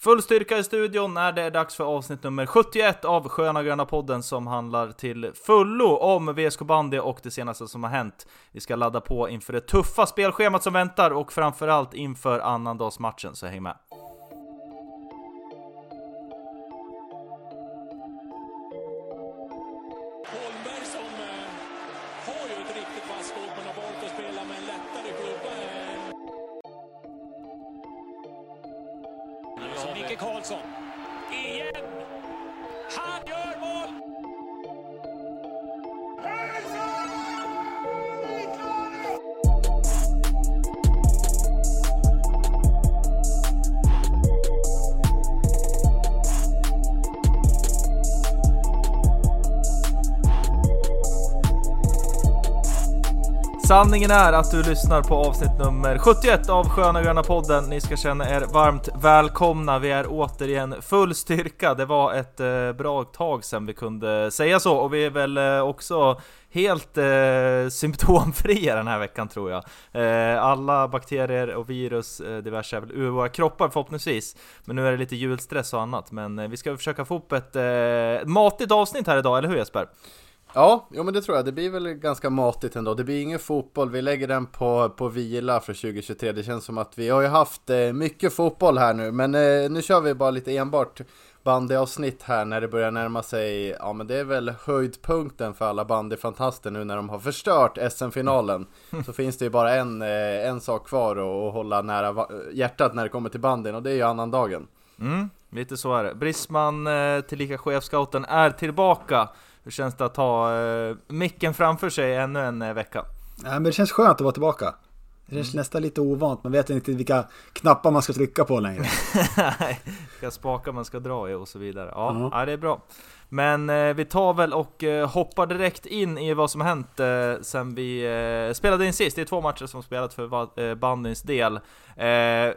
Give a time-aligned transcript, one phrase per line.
[0.00, 3.84] Full styrka i studion när det är dags för avsnitt nummer 71 av Sköna Gröna
[3.84, 8.26] podden som handlar till fullo om VSK bandy och det senaste som har hänt.
[8.52, 13.46] Vi ska ladda på inför det tuffa spelschemat som väntar och framförallt inför annandagsmatchen, så
[13.46, 13.76] häng med!
[53.68, 57.64] Sanningen är att du lyssnar på avsnitt nummer 71 av Sköna Gröna podden.
[57.64, 59.78] Ni ska känna er varmt välkomna.
[59.78, 61.74] Vi är återigen full styrka.
[61.74, 65.36] Det var ett eh, bra tag sedan vi kunde säga så och vi är väl
[65.36, 69.64] eh, också helt eh, symptomfria den här veckan tror jag.
[69.92, 74.36] Eh, alla bakterier och virus, eh, diverse är väl ur våra kroppar förhoppningsvis.
[74.64, 76.12] Men nu är det lite julstress och annat.
[76.12, 79.56] Men eh, vi ska försöka få upp ett eh, matigt avsnitt här idag, eller hur
[79.56, 79.86] Jesper?
[80.54, 81.44] Ja, jo men det tror jag.
[81.44, 82.94] Det blir väl ganska matigt ändå.
[82.94, 83.90] Det blir ingen fotboll.
[83.90, 86.32] Vi lägger den på, på vila för 2023.
[86.32, 89.12] Det känns som att vi har ju haft eh, mycket fotboll här nu.
[89.12, 91.00] Men eh, nu kör vi bara lite enbart
[91.42, 93.68] bandyavsnitt här när det börjar närma sig.
[93.68, 98.66] Ja, men det är väl höjdpunkten för alla bandyfantaster nu när de har förstört SM-finalen.
[99.06, 103.02] Så finns det ju bara en, eh, en sak kvar att, hålla nära hjärtat när
[103.02, 104.66] det kommer till bandyn och det är ju annandagen.
[105.00, 106.14] Mm, lite så är det.
[106.14, 109.28] Brisman, eh, tillika chefscouten, är tillbaka.
[109.68, 113.04] Hur känns det att ha eh, micken framför sig ännu en eh, vecka?
[113.44, 114.74] Ja, men det känns skönt att vara tillbaka.
[115.28, 118.82] Det känns nästan lite ovant, man vet inte vilka knappar man ska trycka på längre.
[120.20, 121.90] Vilka spakar man ska dra i och så vidare.
[121.94, 122.30] Ja, Ja.
[122.32, 122.80] ja det är bra.
[123.30, 127.06] Men eh, vi tar väl och eh, hoppar direkt in i vad som hänt eh,
[127.42, 128.04] sen vi
[128.48, 129.16] eh, spelade in sist.
[129.16, 131.60] Det är två matcher som spelat för eh, bandyns del.
[131.96, 132.08] Eh,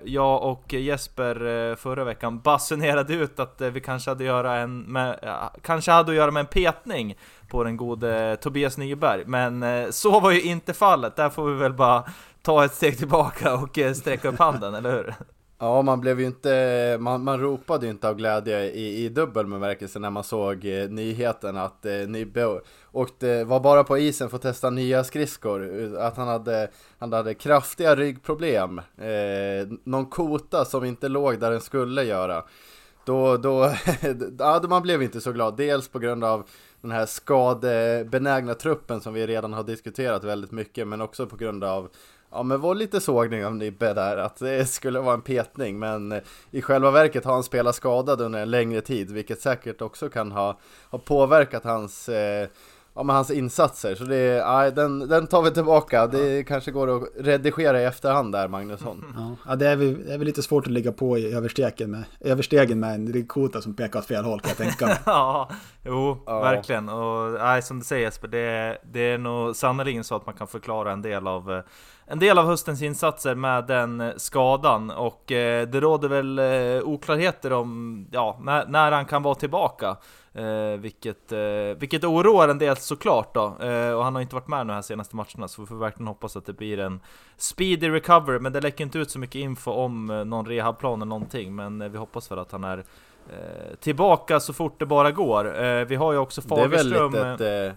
[0.04, 5.20] jag och Jesper eh, förra veckan basunerade ut att vi kanske hade, göra en med,
[5.62, 7.18] kanske hade att göra med en petning
[7.50, 9.24] på den gode Tobias Nyberg.
[9.26, 11.16] Men så var ju inte fallet.
[11.16, 12.04] Där får vi väl bara
[12.41, 15.16] ta ett steg tillbaka och eh, sträcka upp handen, eller hur?
[15.62, 19.46] Ja, man blev ju inte, man, man ropade ju inte av glädje i, i dubbel
[19.46, 24.30] bemärkelse när man såg eh, nyheten att eh, Nibbe åkte, eh, var bara på isen
[24.30, 25.84] för att testa nya skridskor.
[25.84, 26.69] Eh, att han hade,
[27.00, 28.80] han hade kraftiga ryggproblem.
[28.80, 32.44] Eh, någon kota som inte låg där den skulle göra.
[33.06, 33.74] Då, då,
[34.40, 35.57] ja, då man blev inte så glad.
[35.57, 36.50] Dels på grund av
[36.81, 41.63] den här skadebenägna truppen som vi redan har diskuterat väldigt mycket, men också på grund
[41.63, 41.90] av
[42.34, 46.12] Ja men var lite sågning av Nibbe där att det skulle vara en petning men
[46.12, 46.22] eh,
[46.52, 50.31] i själva verket har han spelat skadad under en längre tid vilket säkert också kan
[50.31, 50.59] ha,
[50.90, 52.47] ha påverkat hans, eh,
[52.96, 56.07] ja, men hans insatser så det, ja, den, den tar vi tillbaka.
[56.07, 59.06] Det kanske går att redigera i efterhand där Magnusson.
[59.47, 62.03] Ja, det, är väl, det är väl lite svårt att ligga på i överstegen med,
[62.19, 64.97] överstegen med en ryggkota som pekar åt fel håll kan jag tänka mig.
[65.06, 65.50] Ja,
[65.85, 66.40] jo, Ja.
[66.41, 66.90] verkligen.
[66.90, 70.35] Och nej, som du säger Jesper, det, är- det är nog sannerligen så att man
[70.35, 71.62] kan förklara en del av eh,
[72.06, 76.40] en del av höstens insatser med den eh, skadan och eh, det råder väl
[76.84, 79.97] oklarheter om ja, när, när han kan vara tillbaka.
[80.34, 81.40] Eh, vilket, eh,
[81.80, 83.58] vilket oroar en del såklart då.
[83.62, 86.08] Eh, och han har inte varit med de här senaste matcherna så vi får verkligen
[86.08, 87.00] hoppas att det blir en
[87.38, 88.40] speedy recovery.
[88.40, 91.56] Men det läcker inte ut så mycket info om eh, någon rehabplan eller någonting.
[91.56, 92.78] Men eh, vi hoppas väl att han är
[93.30, 95.84] eh, tillbaka så fort det bara går.
[95.86, 97.12] Vi har ju också Det är väl Fagerström.
[97.12, 97.74] litet, eh,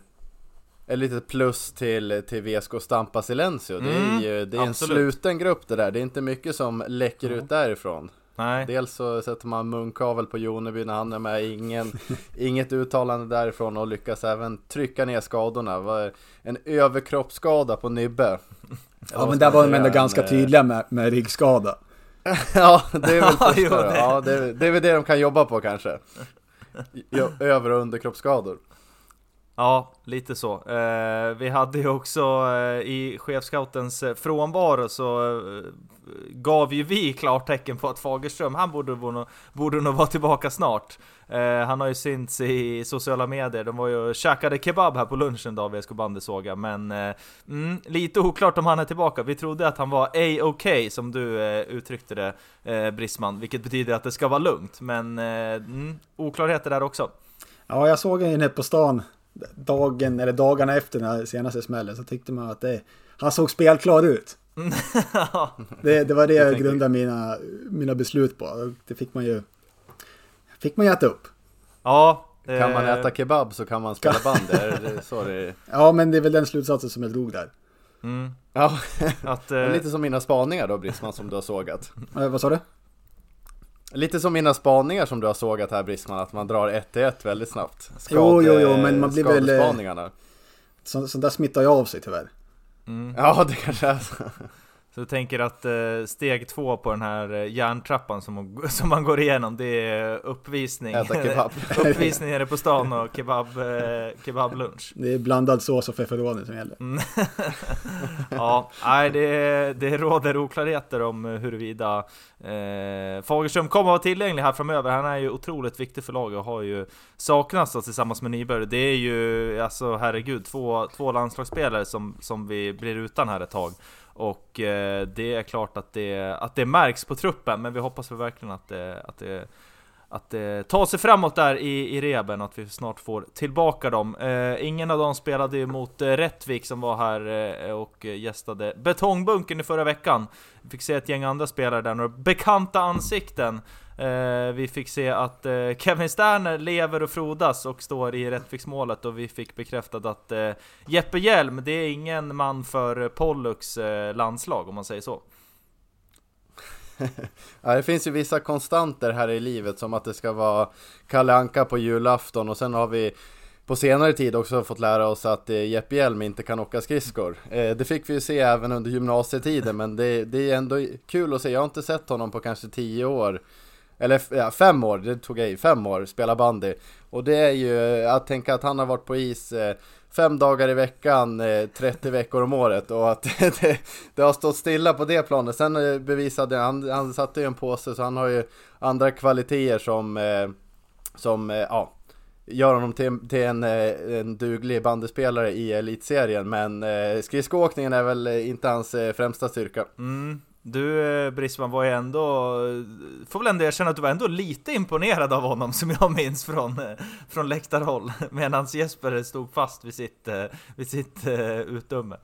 [0.87, 3.81] ett litet plus till, till VSK Stampa Silencio.
[3.81, 5.91] Det Mm, är ju det är en sluten grupp det där.
[5.91, 8.11] Det är inte mycket som läcker ut därifrån.
[8.37, 8.67] Nej.
[8.67, 11.93] Dels så sätter man munkavel på Joneby när han är med, ingen,
[12.37, 16.11] inget uttalande därifrån och lyckas även trycka ner skadorna.
[16.43, 18.39] En överkroppsskada på Nibbe.
[19.13, 21.79] Ja men där var de ändå ganska tydliga med, med ryggskada.
[22.55, 23.83] Ja, det är väl jo, första då.
[23.91, 23.97] det.
[23.99, 25.99] Ja, det, är- det är väl det de kan jobba på kanske.
[27.11, 28.59] Jo, Över och underkroppsskador.
[29.57, 30.55] Ja, lite så.
[30.55, 35.65] Eh, vi hade ju också eh, i chefscoutens eh, frånvaro så eh,
[36.29, 40.99] gav ju vi klartecken på att Fagerström, han borde, borde, borde nog vara tillbaka snart.
[41.29, 45.05] Eh, han har ju synts i sociala medier, de var ju och käkade kebab här
[45.05, 47.15] på lunchen då, VSK bandy såg jag, men eh,
[47.49, 49.23] mm, lite oklart om han är tillbaka.
[49.23, 52.35] Vi trodde att han var A-OK som du eh, uttryckte det,
[52.65, 57.11] eh, Brisman, vilket betyder att det ska vara lugnt, men eh, mm, oklarheter där också.
[57.67, 59.03] Ja, jag såg en på stan
[59.55, 62.81] dagen, eller dagarna efter den här senaste smällen så tyckte man att det,
[63.19, 64.39] han såg spelklar ut.
[65.83, 67.37] Det, det var det jag tänker- grundade mina,
[67.71, 68.73] mina beslut på.
[68.87, 69.43] Det fick man ju
[70.59, 71.29] fick man ju äta upp.
[71.83, 72.27] ja.
[72.47, 75.55] Kan man eh, äta kebab så kan man spela band, är det så det?
[75.71, 77.51] Ja, men det är väl den slutsatsen som jag drog där.
[78.03, 78.79] Mm, Ja,
[79.23, 81.93] att, det är eh, lite som mina spaningar då Brisman som du har sågat.
[82.17, 82.59] Eh, vad sa du?
[83.95, 87.03] Lite som mina spaningar som du har sågat här Brisman, att man drar 1 till
[87.03, 87.91] 1 väldigt snabbt.
[88.11, 90.11] Jo, jo, jo, men man blir väl, eh, skadespaningarna.
[90.85, 92.29] Så, så där smittar jag av sig tyvärr.
[92.87, 93.15] mm.
[93.17, 94.15] Ja, det kanske är så.
[94.95, 95.73] Så du tänker att eh,
[96.07, 100.27] steg två på den här eh, järntrappan som, man- som man går igenom, det är
[100.27, 100.95] uppvisning.
[100.95, 101.51] Äta kebab.
[101.79, 104.93] uppvisning nere på stan och kebab, eh, kebablunch.
[104.97, 106.77] Det är blandad sås och feferoni som gäller.
[106.81, 107.03] Mm.
[108.31, 111.99] ja, nej det, det råder oklarheter om huruvida
[112.45, 114.91] eh, Fagerström kommer att vara tillgänglig här framöver.
[114.91, 116.87] Han är ju otroligt viktig för laget och har ju
[117.17, 118.67] saknats tillsammans med Nyberg.
[118.67, 123.51] Det är ju, alltså herregud, två, två landslagsspelare som, som vi blir utan här ett
[123.51, 123.73] tag.
[124.15, 128.11] Och eh, det är klart att det, att det märks på truppen, men vi hoppas
[128.11, 129.49] väl verkligen att det, att det
[130.15, 133.91] att det tar sig framåt där i, i reben och att vi snart får tillbaka
[133.91, 134.17] dem.
[134.17, 137.27] Eh, ingen av dem spelade ju mot eh, Rättvik som var här
[137.67, 140.27] eh, och gästade Betongbunkern i förra veckan.
[140.63, 143.61] Vi fick se ett gäng andra spelare där, några bekanta ansikten.
[143.99, 149.05] Eh, vi fick se att eh, Kevin Sterner lever och frodas och står i Rättviksmålet
[149.05, 150.51] och vi fick bekräftat att eh,
[150.87, 155.23] Jeppe Hjelm, det är ingen man för Pollux eh, landslag om man säger så.
[157.61, 160.69] Ja, det finns ju vissa konstanter här i livet som att det ska vara
[161.07, 163.13] Kalle Anka på julafton och sen har vi
[163.67, 167.37] på senare tid också fått lära oss att eh, Jeppe Hjelm inte kan åka skridskor.
[167.51, 171.35] Eh, det fick vi ju se även under gymnasietiden men det, det är ändå kul
[171.35, 171.51] att se.
[171.51, 173.41] Jag har inte sett honom på kanske tio år.
[173.99, 176.75] Eller ja, fem år, det tog jag i, fem år, spela bandy.
[177.11, 179.77] Och det är ju att tänka att han har varit på is eh,
[180.17, 183.23] fem dagar i veckan, eh, 30 veckor om året och att
[183.61, 183.79] det,
[184.15, 185.57] det har stått stilla på det planet.
[185.57, 188.45] Sen eh, bevisade han, han satte ju en påse så han har ju
[188.79, 190.49] andra kvaliteter som, eh,
[191.15, 191.93] som eh, ja,
[192.47, 196.49] gör honom till, till en, eh, en duglig bandyspelare i elitserien.
[196.49, 199.85] Men eh, skridskoåkningen är väl eh, inte hans eh, främsta styrka.
[199.99, 200.41] Mm.
[200.67, 202.21] Du eh, Brisman var ju ändå,
[203.29, 206.45] får väl ändå erkänna att du var ändå lite imponerad av honom som jag minns
[206.45, 208.13] från, eh, från läktarhåll.
[208.31, 210.45] Medan Jesper stod fast vid sitt, eh,
[210.77, 211.27] vid sitt
[211.67, 212.17] utdöme.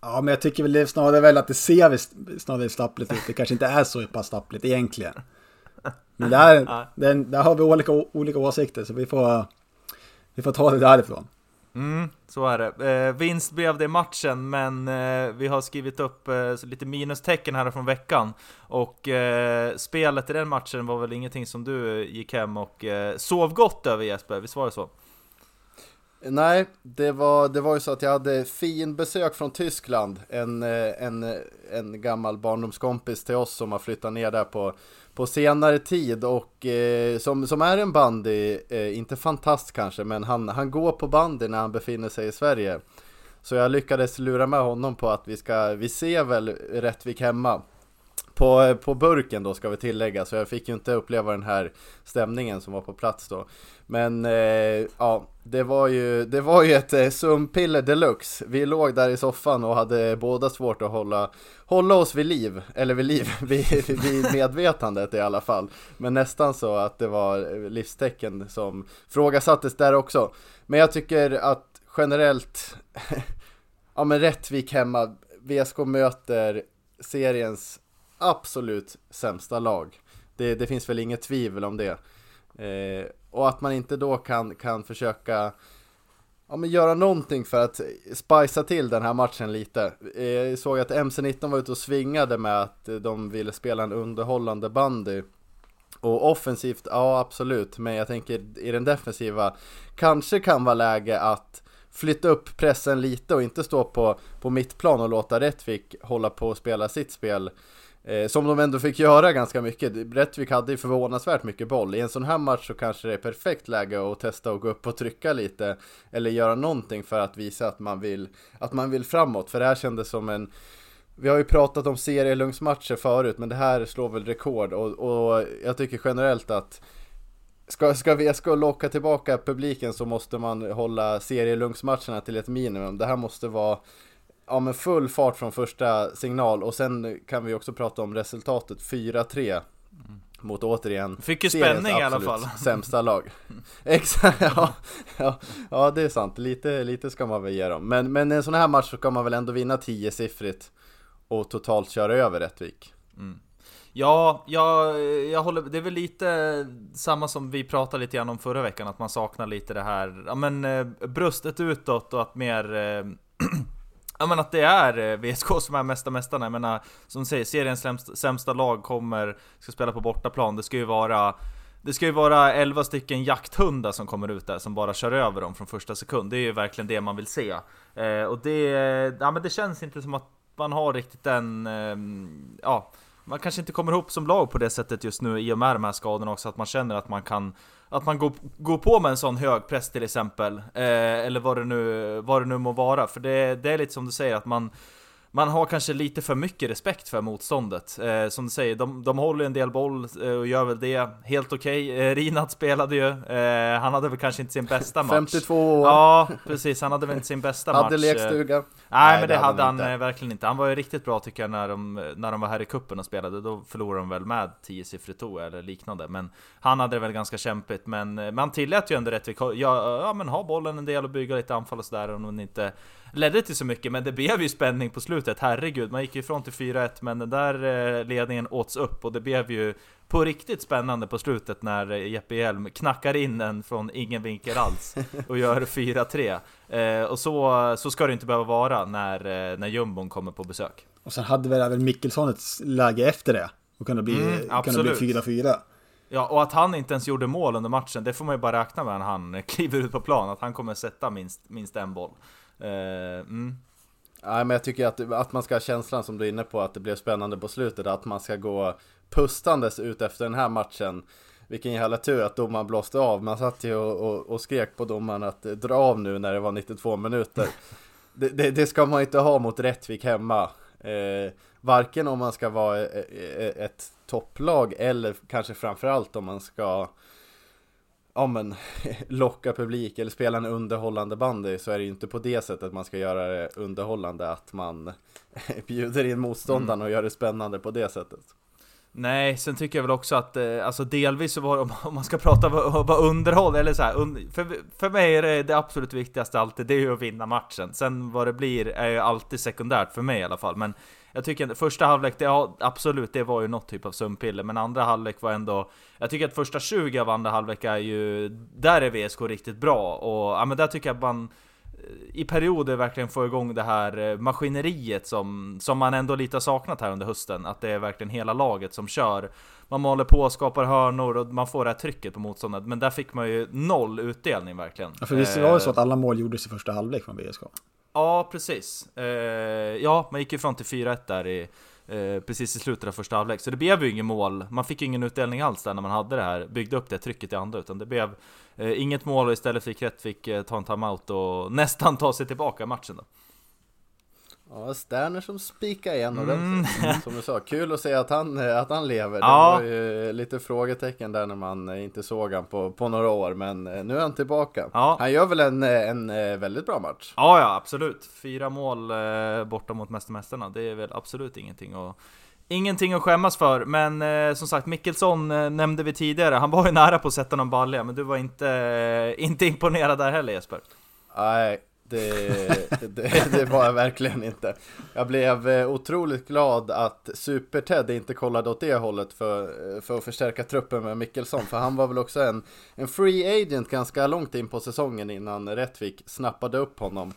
[0.00, 1.96] Ja, men jag tycker väl snarare väl att det ser
[2.38, 3.18] snarare stappligt ut.
[3.26, 5.14] Det kanske inte är så pass stappligt egentligen.
[6.16, 6.86] Men där, Ja.
[6.94, 9.44] där, där har vi olika, olika åsikter så vi får,
[10.34, 11.28] vi får ta det därifrån.
[11.74, 12.90] Mm, så är det.
[12.90, 17.54] Eh, vinst blev det i matchen, men eh, vi har skrivit upp eh, lite minustecken
[17.54, 18.32] här från veckan.
[18.58, 23.16] Och eh, spelet i den matchen var väl ingenting som du gick hem och eh,
[23.16, 24.90] sov gott över Jesper, visst var det så?
[26.26, 30.20] Nej, det var, det var ju så att jag hade fin besök från Tyskland.
[30.28, 31.36] En, eh, en, eh,
[31.72, 34.72] en gammal barndomskompis till oss som har flyttat ner där på,
[35.14, 40.24] på senare tid och eh, som, som är en bandy, eh, inte fantast kanske, men
[40.24, 42.80] han, han går på bandy när han befinner sig i Sverige.
[43.42, 47.62] Så jag lyckades lura med honom på att vi ska, vi ser väl Rättvik hemma.
[48.34, 51.72] På, på burken då ska vi tillägga, så jag fick ju inte uppleva den här
[52.04, 53.46] stämningen som var på plats då.
[53.86, 58.44] Men eh, ja, det var ju, det var ju ett eh, sumpiller deluxe.
[58.48, 61.30] Vi låg där i soffan och hade båda svårt att hålla,
[61.66, 65.70] hålla oss vid liv, eller vid liv, vid, vid medvetandet i alla fall.
[65.96, 70.32] Men nästan så att det var livstecken som frågasattes där också.
[70.66, 72.76] Men jag tycker att generellt,
[73.94, 76.62] ja men Rättvik hemma, VSK möter
[77.00, 77.80] seriens
[78.18, 80.00] absolut sämsta lag.
[80.36, 81.98] Det, det finns väl inget tvivel om det.
[82.64, 85.52] Eh, och att man inte då kan, kan försöka
[86.48, 87.80] ja, men göra någonting för att
[88.12, 89.92] spicea till den här matchen lite.
[90.14, 93.92] Eh, jag såg att MC19 var ute och svingade med att de ville spela en
[93.92, 95.22] underhållande bandy.
[96.00, 99.56] Och offensivt, ja absolut, men jag tänker i den defensiva
[99.96, 105.00] kanske kan vara läge att flytta upp pressen lite och inte stå på, på mittplan
[105.00, 107.50] och låta Rättvik hålla på och spela sitt spel.
[108.04, 109.92] Eh, som de ändå fick göra ganska mycket.
[110.14, 111.94] Rättvik hade ju förvånansvärt mycket boll.
[111.94, 114.68] I en sån här match så kanske det är perfekt läge att testa och gå
[114.68, 115.76] upp och trycka lite.
[116.10, 119.50] Eller göra någonting för att visa att man vill, att man vill framåt.
[119.50, 120.50] För det här kändes som en
[121.16, 125.44] vi har ju pratat om serielungsmatcher förut, men det här slår väl rekord och, och
[125.64, 126.80] jag tycker generellt att
[127.68, 132.98] Ska, ska VSK locka tillbaka publiken så måste man hålla serielungsmatcherna till ett minimum.
[132.98, 133.78] Det här måste vara
[134.46, 138.78] ja, men full fart från första signal och sen kan vi också prata om resultatet
[138.78, 139.60] 4-3
[140.40, 142.40] mot återigen Fick ju spänning i alla fall.
[142.58, 143.30] sämsta lag.
[143.84, 144.74] Exakt, ja,
[145.16, 146.38] ja, ja det är sant.
[146.38, 147.88] Lite, lite ska man väl ge dem.
[147.88, 150.70] Men, men en sån här match så kan man väl ändå vinna 10-siffrigt.
[151.28, 152.94] och totalt köra över Rättvik.
[153.96, 158.38] Ja, jag, jag håller, det är väl lite samma som vi pratade lite grann om
[158.38, 162.34] förra veckan, att man saknar lite det här, ja men eh, bröstet utåt och att
[162.34, 163.04] mer eh,
[164.18, 167.26] Ja men att det är eh, VSK som är mesta mästarna, jag menar Som du
[167.26, 171.34] säger, seriens sämsta, sämsta lag kommer, ska spela på bortaplan, det ska ju vara
[171.82, 175.40] det ska ju vara 11 stycken jakthundar som kommer ut där som bara kör över
[175.40, 176.30] dem från första sekund.
[176.30, 177.50] Det är ju verkligen det man vill se.
[177.94, 178.60] Eh, och det,
[179.20, 181.96] ja, men det känns inte som att man har riktigt den, eh,
[182.62, 182.92] ja,
[183.24, 185.74] man kanske inte kommer ihop som lag på det sättet just nu i och med
[185.74, 187.54] de här skadorna också, att man känner att man kan
[187.96, 191.56] att man går, går på med en sån hög press till exempel, eh, eller vad
[191.56, 193.06] det, nu, vad det nu må vara.
[193.06, 194.70] För det, det är lite som du säger, att man
[195.36, 197.98] man har kanske lite för mycket respekt för motståndet.
[198.02, 201.10] Eh, som du säger, de, de håller en del boll eh, och gör väl det
[201.24, 201.92] helt okej.
[201.92, 202.06] Okay.
[202.06, 205.10] Eh, Rinat spelade ju, eh, han hade väl kanske inte sin bästa match.
[205.10, 205.86] 52 år.
[205.86, 207.82] Ja, precis, han hade väl inte sin bästa match.
[207.82, 208.54] Hade lekstuga.
[208.56, 210.46] Nej, Nej men det, det hade han, han verkligen inte.
[210.46, 212.98] Han var ju riktigt bra tycker jag när de, när de var här i kuppen
[212.98, 213.40] och spelade.
[213.40, 216.08] Då förlorade de väl med 10 siffrigt eller liknande.
[216.08, 217.86] Men han hade det väl ganska kämpigt.
[217.86, 221.36] Men man tillät ju ändå Rättvik, ja, ja men ha bollen en del och bygga
[221.36, 222.14] lite anfall och sådär.
[222.14, 222.72] Om inte
[223.14, 225.38] ledde till så mycket, men det blev ju spänning på slutet.
[225.38, 227.54] Herregud, man gick ju ifrån till 4-1, men den där
[227.98, 229.74] eh, ledningen åts upp och det blev ju
[230.08, 234.58] på riktigt spännande på slutet när eh, Jeppe Hjelm knackar in den från ingen vinkel
[234.58, 234.94] alls
[235.28, 236.40] och gör 4-3.
[236.68, 240.86] Eh, och så, så ska det inte behöva vara när, när jumbon kommer på besök.
[241.02, 244.82] Och sen hade väl även Mikkelsson ett läge efter det och kunde bli, mm, kunde
[244.82, 245.54] bli 4-4.
[246.08, 248.60] Ja, och att han inte ens gjorde mål under matchen, det får man ju bara
[248.60, 251.94] räkna med när han kliver ut på plan, att han kommer sätta minst, minst en
[251.94, 252.10] boll.
[252.60, 253.56] Uh, mm.
[254.22, 256.60] Nej, men jag tycker att, att man ska ha känslan som du är inne på
[256.60, 258.78] att det blev spännande på slutet, att man ska gå
[259.10, 261.02] pustandes ut efter den här matchen.
[261.48, 263.22] Vilken jävla tur att domaren blåste av.
[263.22, 266.40] Man satt ju och, och, och skrek på domaren att dra av nu när det
[266.40, 267.48] var 92 minuter.
[268.16, 270.50] Det, det, det ska man inte ha mot Rättvik hemma.
[270.80, 276.88] Eh, varken om man ska vara ett, ett topplag eller kanske framförallt om man ska
[278.14, 278.54] ja men,
[279.08, 282.72] locka publik eller spela en underhållande bandy så är det ju inte på det sättet
[282.72, 284.92] man ska göra det underhållande att man
[285.66, 288.20] bjuder in motståndaren och gör det spännande på det sättet.
[288.96, 292.18] Nej, sen tycker jag väl också att, eh, alltså delvis så var om man ska
[292.18, 294.46] prata om underhåll, eller så här, för,
[294.78, 297.74] för mig är det det absolut viktigaste alltid, det är ju att vinna matchen.
[297.74, 300.74] Sen vad det blir är ju alltid sekundärt för mig i alla fall, men
[301.14, 304.42] jag tycker att första halvlek, det, ja, absolut, det var ju något typ av sömnpiller,
[304.42, 305.70] men andra halvlek var ändå...
[305.98, 308.28] Jag tycker att första 20 av andra halvlek är ju...
[308.56, 311.28] Där är VSK riktigt bra, och ja, men där tycker jag att man
[311.78, 316.36] eh, i perioder verkligen få igång det här eh, maskineriet som, som man ändå lite
[316.36, 317.46] har saknat här under hösten.
[317.46, 319.30] Att det är verkligen hela laget som kör.
[319.68, 322.66] Man maler på, skapar hörnor och man får det här trycket på motståndet.
[322.66, 324.92] Men där fick man ju noll utdelning verkligen.
[325.00, 327.42] Ja, för visst var det så att alla mål gjordes i första halvlek från VSK?
[327.94, 328.96] Ja, precis.
[328.96, 329.04] Eh,
[329.82, 331.48] ja, man gick ju ifrån till 4-1 där i,
[331.86, 333.40] eh, precis i slutet av första halvlek.
[333.40, 334.46] Så det blev ju inget mål.
[334.50, 336.98] Man fick ju ingen utdelning alls där när man hade det här, byggde upp det
[336.98, 337.58] trycket i andra.
[337.58, 338.14] Utan det blev
[338.56, 342.26] eh, inget mål och istället fick Rättvik eh, ta en timeout och nästan ta sig
[342.26, 343.04] tillbaka i matchen då.
[344.50, 346.84] Ja, Sterner som spikar igen ordentligt.
[346.84, 347.00] Mm.
[347.00, 349.18] Som du sa, kul att se att han, att han lever.
[349.18, 349.58] Ja.
[349.60, 353.34] Det var ju lite frågetecken där när man inte såg han på, på några år,
[353.34, 354.68] men eh, nu är han tillbaka.
[354.72, 354.96] Ja.
[354.98, 357.14] Han gör väl en, en eh, väldigt bra match?
[357.16, 358.10] Ja, ja, absolut.
[358.22, 361.96] Fyra mål eh, borta mot Mästermästarna, det är väl absolut ingenting att
[362.48, 366.66] Ingenting att skämmas för, men eh, som sagt Mickelsson eh, nämnde vi tidigare, han var
[366.66, 370.12] ju nära på att sätta någon balja, men du var inte, eh, inte imponerad där
[370.12, 370.60] heller Jesper?
[371.16, 374.54] Nej, det, det, det, var jag verkligen inte.
[374.94, 379.42] Jag blev eh, otroligt glad att Super-Ted inte kollade åt det hållet för,
[379.76, 381.46] eh, för att förstärka truppen med Mickelsson.
[381.46, 382.42] För han var väl också en,
[382.74, 387.12] en free agent ganska långt in på säsongen innan Rättvik snappade upp honom.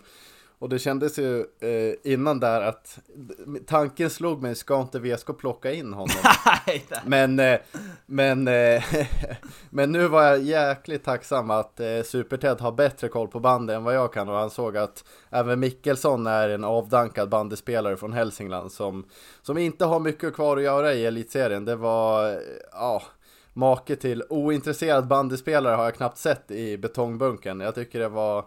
[0.59, 2.99] Och det kändes ju eh, innan där att
[3.65, 6.15] tanken slog mig, ska inte VSK plocka in honom?
[7.05, 7.59] men, eh,
[8.05, 8.83] men, eh,
[9.69, 13.83] men nu var jag jäkligt tacksam att eh, Super-Ted har bättre koll på bandet än
[13.83, 18.71] vad jag kan och han såg att även Mickelsson är en avdankad bandespelare från Hälsingland
[18.71, 19.05] som,
[19.41, 21.65] som inte har mycket kvar att göra i elitserien.
[21.65, 22.39] Det var,
[22.71, 23.01] ja,
[23.53, 27.59] make till ointresserad bandespelare har jag knappt sett i betongbunken.
[27.59, 28.45] Jag tycker det var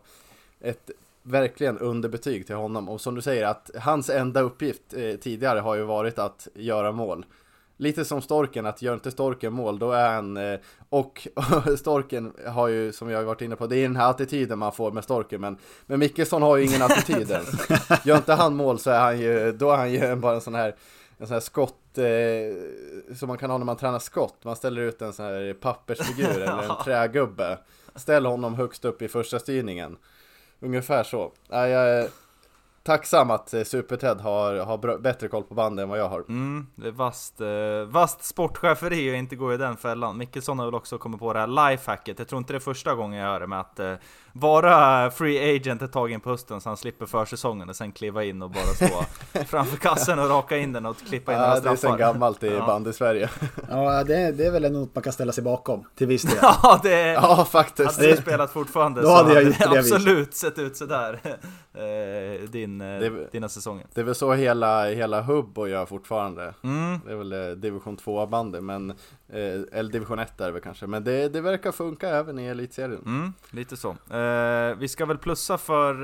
[0.61, 0.91] ett
[1.23, 2.89] verkligen underbetyg till honom.
[2.89, 6.93] Och som du säger, att hans enda uppgift eh, tidigare har ju varit att göra
[6.93, 7.25] mål.
[7.77, 10.37] Lite som Storken, att gör inte Storken mål, då är han...
[10.37, 10.59] Eh,
[10.89, 14.11] och, och Storken har ju, som jag har varit inne på, det är den här
[14.11, 17.49] attityden man får med Storken, men, men Mickelsson har ju ingen attityd ens.
[18.05, 20.55] Gör inte han mål så är han ju, då är han ju bara en sån
[20.55, 20.75] här,
[21.19, 24.45] en sån här skott, eh, som man kan ha när man tränar skott.
[24.45, 27.59] Man ställer ut en sån här pappersfigur eller en trägubbe.
[27.95, 29.97] Ställ honom högst upp i första styrningen.
[30.61, 31.33] Ungefär så.
[31.49, 32.09] Jag jag,
[32.83, 36.21] tacksam att SuperTed Super-Ted har, har bättre koll på bandet än vad jag har.
[36.21, 40.19] Mm, det är vast, eh, vast sportcheferi och inte gå i den fällan.
[40.19, 42.19] Mickelsson har väl också kommit på det här lifehacket.
[42.19, 43.95] Jag tror inte det är första gången jag hör det med att eh,
[44.33, 48.25] vara free agent ett tag in på hösten så han slipper försäsongen och sen kliva
[48.25, 49.05] in och bara stå
[49.47, 51.97] framför kassen och raka in den och klippa in några Ja, det är straffar.
[51.97, 52.67] sen gammalt i Ja.
[52.67, 53.31] band i Sverige.
[53.71, 56.37] Ja, det, det är väl något man kan ställa sig bakom till viss del.
[56.43, 57.13] Ja, det är...
[57.15, 57.97] Ja, faktiskt.
[57.97, 61.21] Hade du spelat fortfarande Då så hade jag det absolut sett ut sådär
[61.75, 63.87] eh, din, eh, Det- dina säsonger.
[63.95, 66.55] Det är väl så hela, hela Hubbo gör fortfarande.
[66.65, 67.01] Mm.
[67.07, 68.93] Det är väl eh, division 2 bandet, men
[69.33, 70.87] Eh, eller division 1 är det väl kanske.
[70.87, 73.03] Men det, det verkar funka även i elitserien.
[73.07, 73.91] Mm, lite så.
[73.91, 75.95] Eh, vi ska väl plussa för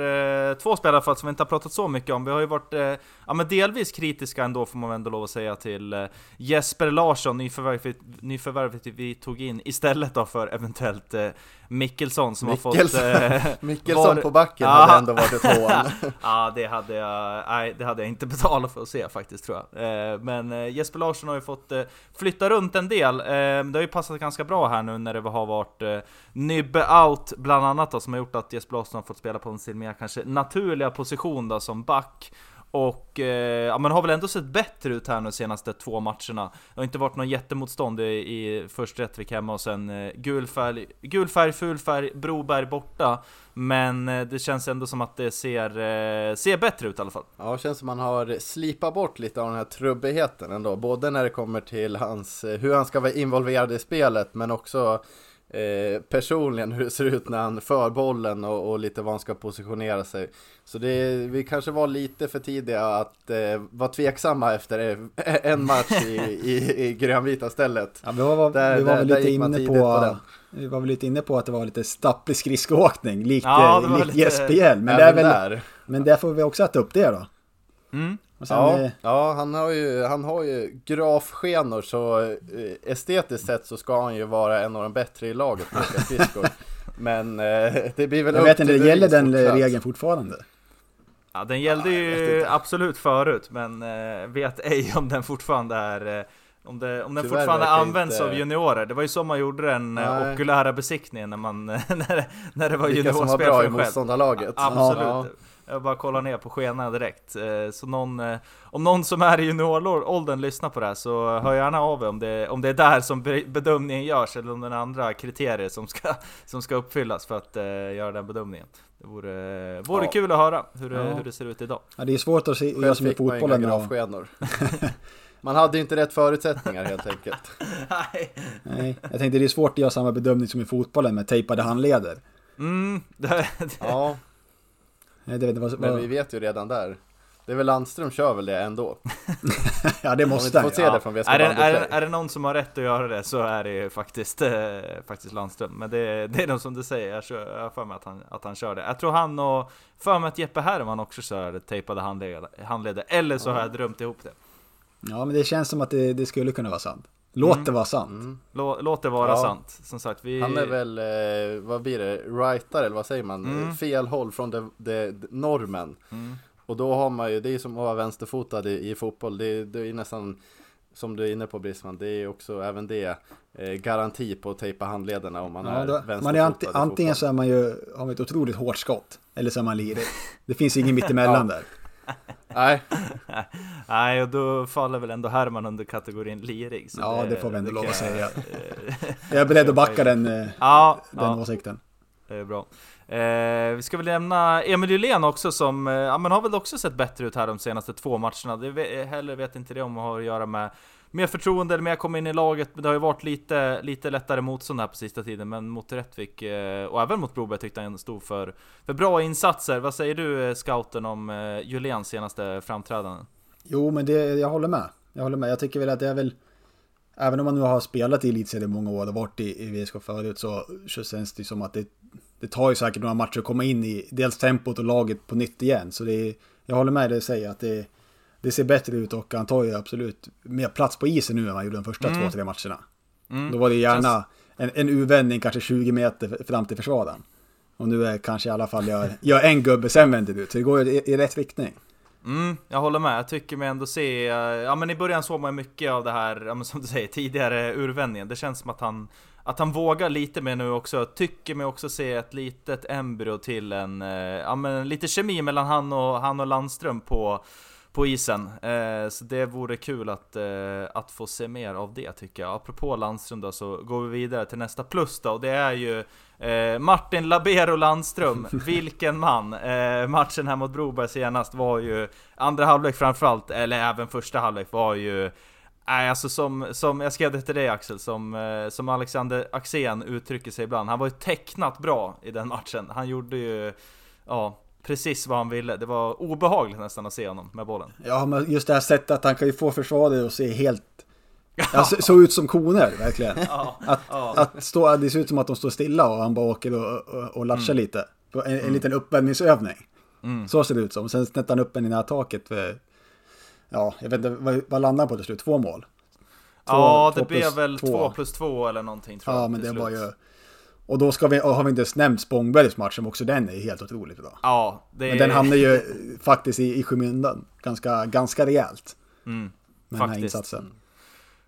[0.51, 2.25] eh, två spelare för att som vi inte har pratat så mycket om.
[2.25, 2.95] Vi har ju varit eh,
[3.27, 6.05] ja, men delvis kritiska ändå får man ändå lov att säga till eh,
[6.37, 11.29] Jesper Larsson, nyförvärvet, nyförvärvet vi tog in istället då för eventuellt eh,
[11.69, 12.77] Mickelsson som Mickelsson.
[13.03, 13.45] har fått...
[13.45, 14.73] Eh, Mickelsson var- på backen Ja.
[14.75, 16.11] hade ändå varit ett hån.
[16.23, 19.63] ja, det hade jag, nej, det hade jag inte betalat för att se faktiskt tror
[19.73, 20.13] jag.
[20.13, 21.83] Eh, men eh, Jesper Larsson har ju fått eh,
[22.19, 23.21] flytta runt en del.
[23.21, 25.99] Eh, det har ju passat ganska bra här nu när det har varit eh,
[26.33, 29.51] Nybbe out bland annat då, som har gjort att Jesper Larsson har fått spela på
[29.51, 32.33] en sin mer kanske naturliga position då som back.
[32.71, 36.01] Och eh, ja, men har väl ändå sett bättre ut här nu de senaste två
[36.01, 36.53] matcherna.
[36.53, 40.47] Det har inte varit någon jättemotstånd i, i först Rättvik hemma och sen eh, gul
[40.47, 43.23] färg, gul färg, ful färg, Broberg borta.
[43.55, 47.11] Men eh, det känns ändå som att det ser, eh, ser bättre ut i alla
[47.11, 47.25] fall.
[47.37, 50.77] Ja, det känns som man har slipat bort lite av den här trubbigheten ändå.
[50.77, 54.51] Både när det kommer till hans, eh, hur han ska vara involverad i spelet, men
[54.51, 55.03] också
[55.51, 59.21] eh, personligen hur det ser ut när han för bollen och, och lite vad han
[59.21, 60.31] ska positionera sig.
[60.65, 63.37] Så det, vi kanske var lite för tidiga att eh,
[63.71, 65.09] vara tveksamma efter
[65.43, 68.03] en match i, i, i grönvita stället.
[68.05, 70.17] Ja, vi var, Där- vi var där- väl där lite inne på, på den.
[70.51, 73.89] vi var väl lite inne på att det var lite stapplig skridskoåkning, likt, Ja, ja,
[73.89, 75.61] var likt lite- Jesper Men, det är Även väl, där.
[75.87, 77.27] men där får vi också äta upp det då.
[77.93, 78.19] Mm.
[78.39, 82.37] Och sen, Ja, eh, ja han, har ju, han har ju grafskenor så eh,
[82.93, 85.91] estetiskt sett så ska han ju vara en av de bättre i laget på att
[85.91, 86.47] åka skridskor.
[86.99, 90.37] Men eh, det blir väl jag upp vet inte, det gäller den regeln fortfarande.
[91.33, 96.25] Ja, den gällde ju absolut förut, men eh, vet ej om den fortfarande är eh,
[96.65, 98.87] om, det, om den Tyvärr fortfarande används inte- av juniorer.
[98.87, 100.33] Det var ju så man gjorde den Nej.
[100.35, 103.63] okulära besiktningen när man när, det- när det var Vilka som var juniorspel bra för
[103.65, 103.73] i själv.
[103.73, 104.55] motståndarlaget.
[104.57, 105.03] Absolut.
[105.03, 105.27] Ja.
[105.69, 107.37] Jag bara kollar ner på skenan direkt.
[107.37, 111.39] Eh, Så någon, eh, om någon som är i junioråldern lyssnar på det här så
[111.39, 114.53] hör gärna av er om det, om det är där som be- bedömningen görs eller
[114.53, 118.27] om det är andra kriterier som ska, som ska uppfyllas för att eh, göra den
[118.27, 118.67] bedömningen.
[118.99, 120.11] Det vore, vore Ja.
[120.11, 121.03] kul att höra hur det, Ja.
[121.15, 121.81] hur det ser ut idag.
[121.97, 124.27] Ja, det är svårt att se, Själv som i fick man inga fotbollen.
[125.41, 127.51] Man hade ju inte rätt förutsättningar helt enkelt.
[127.91, 128.33] Nej.
[128.63, 131.63] Nej, jag tänkte det är svårt att göra samma bedömning som i fotbollen med tejpade
[131.63, 132.19] handleder.
[132.59, 133.49] Mm, det,
[133.81, 134.17] Ja,
[135.27, 136.97] Nej, det, det var, men vi vet ju redan där.
[137.47, 138.99] Det är väl Landström kör väl det ändå.
[140.03, 140.93] ja, det måste inte han får se ja.
[140.93, 143.23] det från är, det, är, det, är det någon som har rätt att göra det
[143.23, 145.73] så är det ju faktiskt, eh, faktiskt Landström.
[145.73, 148.23] Men det, det är nog som du säger, jag, jag har för mig att han,
[148.29, 148.83] att han kör det.
[148.83, 153.05] Jag tror han och, för mig att Jeppe Herman också kör tejpade handleder, handleder.
[153.09, 154.33] Eller så har jag drömt ihop det.
[155.01, 157.05] Ja, men det känns som att det, det skulle kunna vara sant.
[157.39, 157.65] Låt Mm.
[157.65, 158.11] det vara sant.
[158.11, 158.39] Mm.
[158.53, 159.37] Lå, låt det vara Ja.
[159.37, 159.81] sant.
[159.85, 160.41] Som sagt, vi...
[160.41, 163.45] Han är väl, eh, vad blir det, writer eller vad säger man?
[163.45, 163.75] Mm.
[163.75, 165.97] Fel håll från det, det, normen.
[166.13, 166.35] Mm.
[166.67, 169.39] Och då har man ju, det är som att vara vänsterfotad i, i fotboll.
[169.39, 170.41] Det, det är nästan,
[170.95, 173.19] som du är inne på Brisman, det är också även det
[173.59, 176.67] eh, garanti på att tejpa handlederna om man Ja, är då, vänsterfotad man är anti,
[176.73, 177.65] antingen så är man ju,
[177.97, 179.19] har man ett otroligt hårt skott.
[179.35, 180.05] Eller så är man lirig.
[180.47, 181.63] Det finns ingen mittemellan där.
[182.57, 182.83] Nej,
[183.89, 186.91] Nej, och då faller väl ändå Herman under kategorin lirig.
[186.91, 188.29] så Ja, det får vi ändå lov att jag- säga.
[189.31, 191.37] Jag är beredd att backa den, eh, ja, den ja.
[191.37, 191.81] åsikten.
[192.29, 192.67] Det är bra.
[193.09, 196.79] Eh, vi ska väl nämna Emil Julén också som, eh, ja men har väl också
[196.79, 198.57] sett bättre ut här de senaste två matcherna.
[198.57, 200.71] Det eh, heller vet inte det om det har att göra med
[201.11, 202.69] mer förtroende eller mer komma in i laget.
[202.75, 205.49] Men det har ju varit lite, lite lättare motstånd här på sista tiden.
[205.49, 208.55] Men mot Rättvik eh, och även mot Broberg tyckte han stod för,
[208.87, 209.79] för bra insatser.
[209.79, 213.27] Vad säger du eh, scouten om eh, Juléns senaste framträdanden?
[213.63, 214.89] Jo, men det, jag håller med.
[215.13, 215.51] Jag håller med.
[215.51, 216.35] Jag tycker väl att det är väl...
[217.19, 219.85] Även om man nu har spelat i elitserien i många år och varit i, i
[219.85, 221.87] VSK förut så, så känns det som att det,
[222.41, 225.35] det tar ju säkert några matcher att komma in i dels tempot och laget på
[225.35, 225.93] nytt igen.
[225.93, 226.35] Så det är,
[226.67, 227.87] jag håller med dig och säger att det,
[228.41, 231.55] det ser bättre ut och han tar ju absolut mer plats på isen nu än
[231.55, 232.23] han gjorde de första Mm.
[232.23, 232.79] två, tre matcherna.
[233.31, 233.53] Mm.
[233.53, 234.25] Då var det gärna
[234.57, 237.23] en, en U-vändning kanske 20 meter fram till försvararen.
[237.77, 240.59] Och nu är kanske i alla fall jag, jag en gubbe sämre än du, så
[240.59, 241.73] det går i, i rätt riktning.
[242.25, 243.19] Mm, jag håller med.
[243.19, 246.13] Jag tycker mig ändå se, eh, ja men i början såg man mycket av det
[246.13, 248.29] här, ja, men som du säger, tidigare urvändningen.
[248.29, 249.09] Det känns som att han,
[249.47, 251.05] att han vågar lite mer nu också.
[251.05, 255.67] Tycker mig också se ett litet embryo till en, eh, ja men lite kemi mellan
[255.67, 257.45] han och, han och Landström på,
[257.93, 258.51] på isen.
[258.63, 260.43] Eh, så det vore kul att, eh,
[260.95, 262.55] att få se mer av det tycker jag.
[262.55, 265.31] Apropå Landström då så går vi vidare till nästa plus då.
[265.31, 266.05] Och det är ju
[266.39, 268.47] eh, Martin Labero Landström.
[268.67, 269.53] Vilken man!
[269.55, 274.73] Eh, matchen här mot Broberg senast var ju andra halvlek framförallt, eller även första halvlek
[274.73, 275.31] var ju
[275.89, 280.03] Nej alltså som, som, jag skrev det till dig Axel, som, eh, som Alexander Axén
[280.03, 280.89] uttrycker sig ibland.
[280.89, 282.87] Han var ju tecknat bra i den matchen.
[282.91, 283.73] Han gjorde ju,
[284.27, 285.77] ja, precis vad han ville.
[285.77, 287.93] Det var obehagligt nästan att se honom med bollen.
[288.05, 290.83] Ja, men just det här sättet att han kan ju få försvaret att se helt...
[291.73, 293.37] Ja, så, så ut som koner, verkligen.
[293.49, 294.35] Ja, Att, ja.
[294.37, 297.15] att stå, det ser ut som att de står stilla och han bara åker och,
[297.15, 297.83] och, och latchar Mm.
[297.83, 298.05] lite.
[298.47, 299.77] En, en liten uppvärmningsövning.
[300.49, 301.09] Så ser det ut som.
[301.09, 302.79] Sen snättar han upp en i taket för...
[303.69, 305.39] Ja, jag vet inte, vad, vad landar han på till slut?
[305.39, 305.81] Två mål?
[305.81, 305.87] Två-
[306.67, 307.87] ja, det två plus blev väl två.
[307.87, 309.45] 2 plus 2 eller någonting tror jag.
[309.45, 310.01] Ja, men det var slut.
[310.01, 310.13] ju...
[310.87, 313.49] Och då ska vi, och har vi inte ens nämnt Spångbergs match som också den
[313.49, 314.39] är helt otroligt bra.
[314.43, 315.81] Ja, det Men den hamnar ju
[316.23, 317.47] faktiskt i, i skymundan.
[317.63, 318.97] Ganska, ganska rejält.
[319.27, 319.51] Mm, Med
[319.89, 320.23] den här faktiskt.
[320.35, 320.73] insatsen.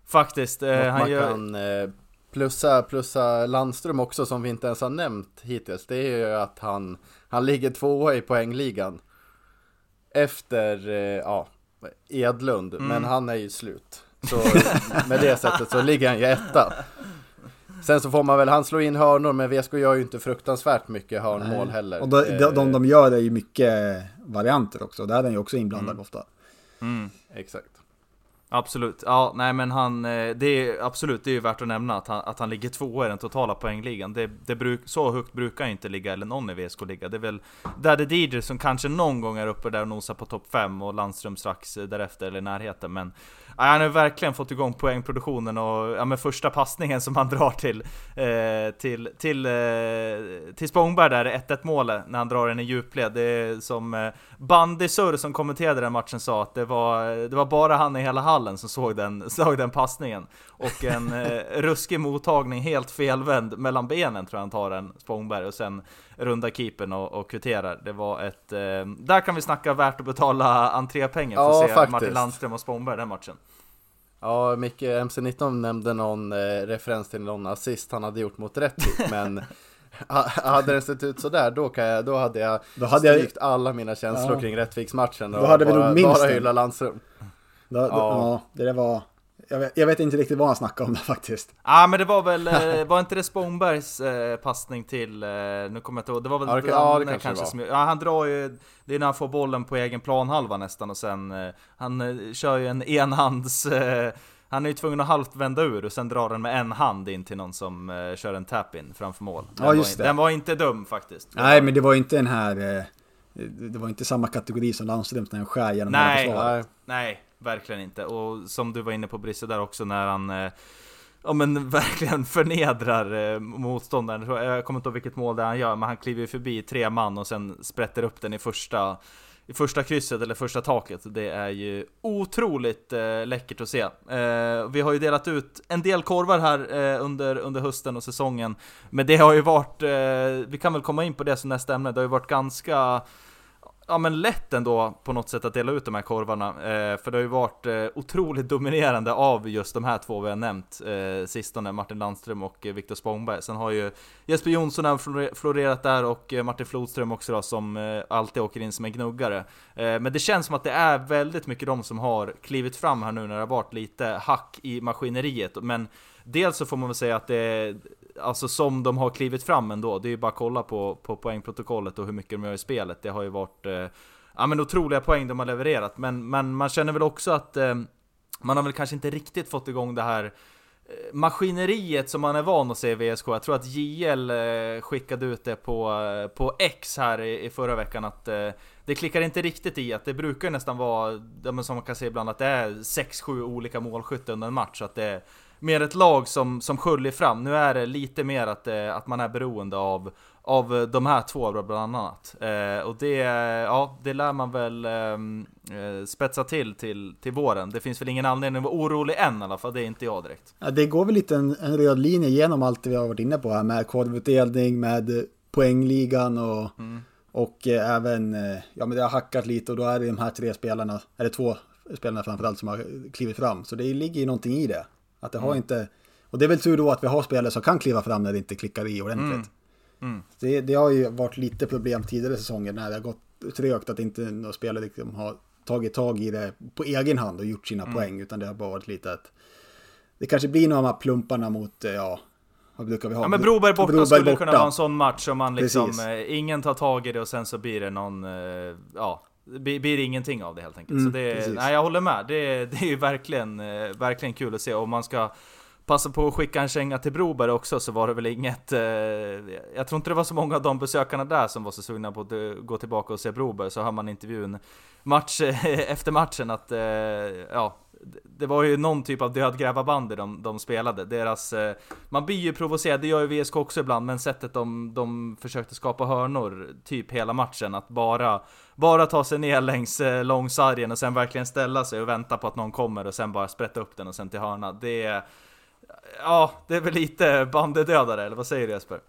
[0.05, 1.29] Faktiskt, eh, han man gör...
[1.29, 1.89] kan eh,
[2.31, 5.85] plussa, plussa Landström också som vi inte ens har nämnt hittills.
[5.85, 6.97] Det är ju att han,
[7.29, 9.01] han ligger tvåa i poängligan.
[10.11, 11.47] Efter, eh, ja,
[12.09, 12.73] Edlund.
[12.73, 12.87] Mm.
[12.87, 14.01] Men han är ju slut.
[14.29, 14.35] Så
[15.09, 16.73] med det sättet så ligger han ju etta.
[17.83, 20.87] Sen så får man väl, han slår in hörnor men VSK gör ju inte fruktansvärt
[20.87, 22.01] mycket hörnmål heller.
[22.01, 25.05] Och de, de, Eh, de de gör är ju mycket varianter också.
[25.05, 26.01] Där är den ju också inblandad Mm.
[26.01, 26.23] ofta.
[26.81, 27.09] Mm.
[27.33, 27.65] Exakt.
[28.51, 31.95] Absolut, ja nej men han, eh, det är absolut, det är ju värt att nämna
[31.95, 34.13] att han, att han ligger tvåa i den totala poängligan.
[34.13, 37.09] Det, det bruk, så högt brukar han inte ligga, eller någon i VSK ligga.
[37.09, 37.41] Det är väl
[37.81, 40.93] Daddy DJ som kanske någon gång är uppe där och nosar på topp 5 och
[40.93, 42.93] Landström strax därefter eller i närheten.
[42.93, 43.11] Men
[43.59, 47.51] ja, han har verkligen fått igång poängproduktionen och ja, men första passningen som han drar
[47.51, 47.83] till
[48.15, 53.13] eh, till, till, eh, till Spångberg där, 1-1 målet, när han drar den i djupled.
[53.13, 57.35] Det är som eh, Bandy Surr som kommenterade den matchen sa att det var, det
[57.35, 60.27] var bara han i hela hallen som såg den, såg den passningen.
[60.47, 65.45] Och en eh, ruskig mottagning, helt felvänd mellan benen tror jag han tar den, Spångberg,
[65.45, 65.81] och sen
[66.17, 67.81] runda keepern och, och kvitterar.
[67.85, 68.51] Det var ett...
[68.51, 68.59] Eh,
[68.97, 71.91] där kan vi snacka värt att betala entrépengar för Ja, att se faktiskt.
[71.91, 73.35] Martin Landström och Spångberg den matchen.
[74.21, 79.09] Ja, Micke MC19 nämnde någon eh, referens till någon assist han hade gjort mot Rättvik,
[79.11, 79.41] men
[80.07, 83.15] ha- hade det sett ut sådär, då, kan jag, då hade jag Då hade jag-
[83.17, 84.39] strykt alla mina känslor Ja.
[84.39, 86.33] kring Rättviksmatchen och Då hade vi nog bara, minst bara den.
[86.33, 86.99] hylla Landström.
[87.69, 87.89] Då, då, Ja.
[87.91, 88.41] ja.
[88.53, 89.01] det där var...
[89.51, 91.49] Jag vet, jag vet inte riktigt vad han snackade om där faktiskt.
[91.55, 95.29] Ja ah, men det var väl, eh, var inte det Spångbergs eh, passning till, eh,
[95.29, 97.43] nu kommer jag inte ihåg, det var väl Ja, det kan- ja, det Danne kanske
[97.43, 100.57] det som, ja han drar ju, det är när han får bollen på egen planhalva
[100.57, 104.13] nästan och sen, eh, han eh, kör ju en enhands, eh,
[104.49, 107.09] han är ju tvungen att halvt vända ur och sen drar den med en hand
[107.09, 109.45] in till någon som eh, kör en tap-in framför mål.
[109.55, 110.09] Den, Ja, just var, det.
[110.09, 111.27] den var inte dum faktiskt.
[111.35, 112.77] Nej, men det var inte den här...
[112.77, 112.83] eh,
[113.71, 116.63] Det var inte samma kategori som Landströms när han skär genom Nej.
[116.85, 117.23] Nej.
[117.39, 118.05] Verkligen inte.
[118.05, 120.51] Och som du var inne på Brisse där också när han eh,
[121.23, 124.31] Ja men verkligen förnedrar eh, motståndaren.
[124.31, 126.27] Eh, jag kommer inte ihåg vilket mål det är han gör, men han kliver ju
[126.27, 128.97] förbi tre man och sen sprätter upp den i första
[129.49, 131.01] i första krysset eller första taket.
[131.05, 133.81] Det är ju otroligt eh, läckert att se.
[133.81, 138.03] Eh, vi har ju delat ut en del korvar här eh, under, under hösten och
[138.03, 138.55] säsongen.
[138.89, 139.89] Men det har ju varit, eh,
[140.47, 143.01] vi kan väl komma in på det som nästa ämne, det har ju varit ganska
[143.89, 146.47] ja men lätt ändå på något sätt att dela ut de här korvarna.
[146.49, 150.29] Eh, för det har ju varit eh, otroligt dominerande av just de här två vi
[150.29, 153.41] har nämnt eh, sistone, Martin Landström och eh, Viktor Spångberg.
[153.41, 153.91] Sen har ju
[154.25, 158.59] Jesper Jonsson även florerat där och eh, Martin Flodström också då som eh, alltid åker
[158.59, 159.37] in som en gnuggare.
[159.75, 163.03] Eh, men det känns som att det är väldigt mycket de som har klivit fram
[163.03, 165.55] här nu när det har varit lite hack i maskineriet.
[165.61, 165.87] Men
[166.23, 167.77] dels så får man väl säga att det är
[168.21, 171.15] Alltså som de har klivit fram ändå, det är ju bara att kolla på, på
[171.15, 173.01] poängprotokollet och hur mycket de gör i spelet.
[173.01, 173.87] Det har ju varit eh,
[174.37, 177.75] ja, men otroliga poäng de har levererat, men, men man känner väl också att eh,
[178.39, 180.23] man har väl kanske inte riktigt fått igång det här
[180.85, 183.27] eh, maskineriet som man är van att se i VSK.
[183.27, 187.49] Jag tror att JL eh, skickade ut det på, eh, på X här i, i
[187.49, 188.25] förra veckan att
[188.85, 191.85] det klickar inte riktigt i att det brukar ju nästan vara, ja, men som man
[191.85, 194.79] kan se ibland, att det är 6-7 olika målskyttar under en match.
[194.79, 195.21] Så att det
[195.59, 197.43] mer ett lag som, som sköljer fram.
[197.43, 201.21] Nu är det lite mer att, eh, att man är beroende av, av de här
[201.21, 202.35] två bland annat.
[202.39, 203.15] Eh, och det,
[203.65, 207.69] ja, det lär man väl ehm, eh, spetsa till, till till våren.
[207.69, 210.05] Det finns väl ingen anledning att vara orolig än i alla fall, det är inte
[210.05, 210.55] jag direkt.
[210.59, 213.19] Ja, det går väl lite en, en röd linje genom allt det vi har varit
[213.19, 216.69] inne på här med korvutdelning, med eh, poängligan och,
[217.31, 220.17] och eh, även, eh, ja men det har hackat lite och då är det de
[220.17, 221.55] här tre spelarna, eller två
[221.97, 223.65] spelarna framförallt som har klivit fram.
[223.65, 224.85] Så det ligger ju någonting i det.
[225.19, 225.87] Att det har inte,
[226.29, 228.31] Och det är väl tur då att vi har spelare som kan kliva fram när
[228.31, 229.51] det inte klickar i ordentligt.
[230.01, 230.23] Mm.
[230.39, 233.99] Det, det har ju varit lite problem tidigare säsonger när det har gått trögt att
[233.99, 237.83] inte några spelare liksom har tagit tag i det på egen hand och gjort sina
[237.83, 237.95] Mm.
[237.95, 238.21] poäng.
[238.21, 239.31] Utan det har bara varit lite att
[240.17, 242.19] det kanske blir några av de här plumparna mot, eh, ja,
[242.75, 243.21] vad brukar vi ha?
[243.21, 244.37] Ja men Broberg borta Broberg skulle borta.
[244.37, 247.27] kunna vara en sån match om man liksom, eh, ingen tar tag i det och
[247.27, 250.99] sen så blir det någon, eh, ja, blir blir ingenting av det helt enkelt.
[250.99, 251.55] Mm, så det, precis.
[251.55, 254.73] nej jag håller med, det, det är ju verkligen, eh, verkligen kul att se.
[254.73, 255.31] Om man ska
[255.89, 258.79] passa på att skicka en känga till Broberg också så var det väl inget, eh,
[259.75, 262.11] jag tror inte det var så många av de besökarna där som var så sugna
[262.11, 264.59] på att eh, gå tillbaka och se Broberg, så hör man intervjun
[265.03, 265.41] match
[265.87, 266.79] efter matchen att, eh,
[267.51, 267.75] ja,
[268.23, 271.05] det var ju någon typ av dödgrävarbandy de, de spelade.
[271.05, 271.75] Deras, eh,
[272.09, 275.75] man blir ju provocerad, det gör ju VSK också ibland, men sättet de, de försökte
[275.75, 278.41] skapa hörnor typ hela matchen, att bara,
[278.75, 282.47] bara ta sig ner längs eh, långsargen och sen verkligen ställa sig och vänta på
[282.47, 284.71] att någon kommer och sen bara sprätta upp den och sen till hörna.
[284.71, 285.25] Det är,
[286.19, 288.99] ja, det är väl lite bandedödare, eller vad säger du Jesper?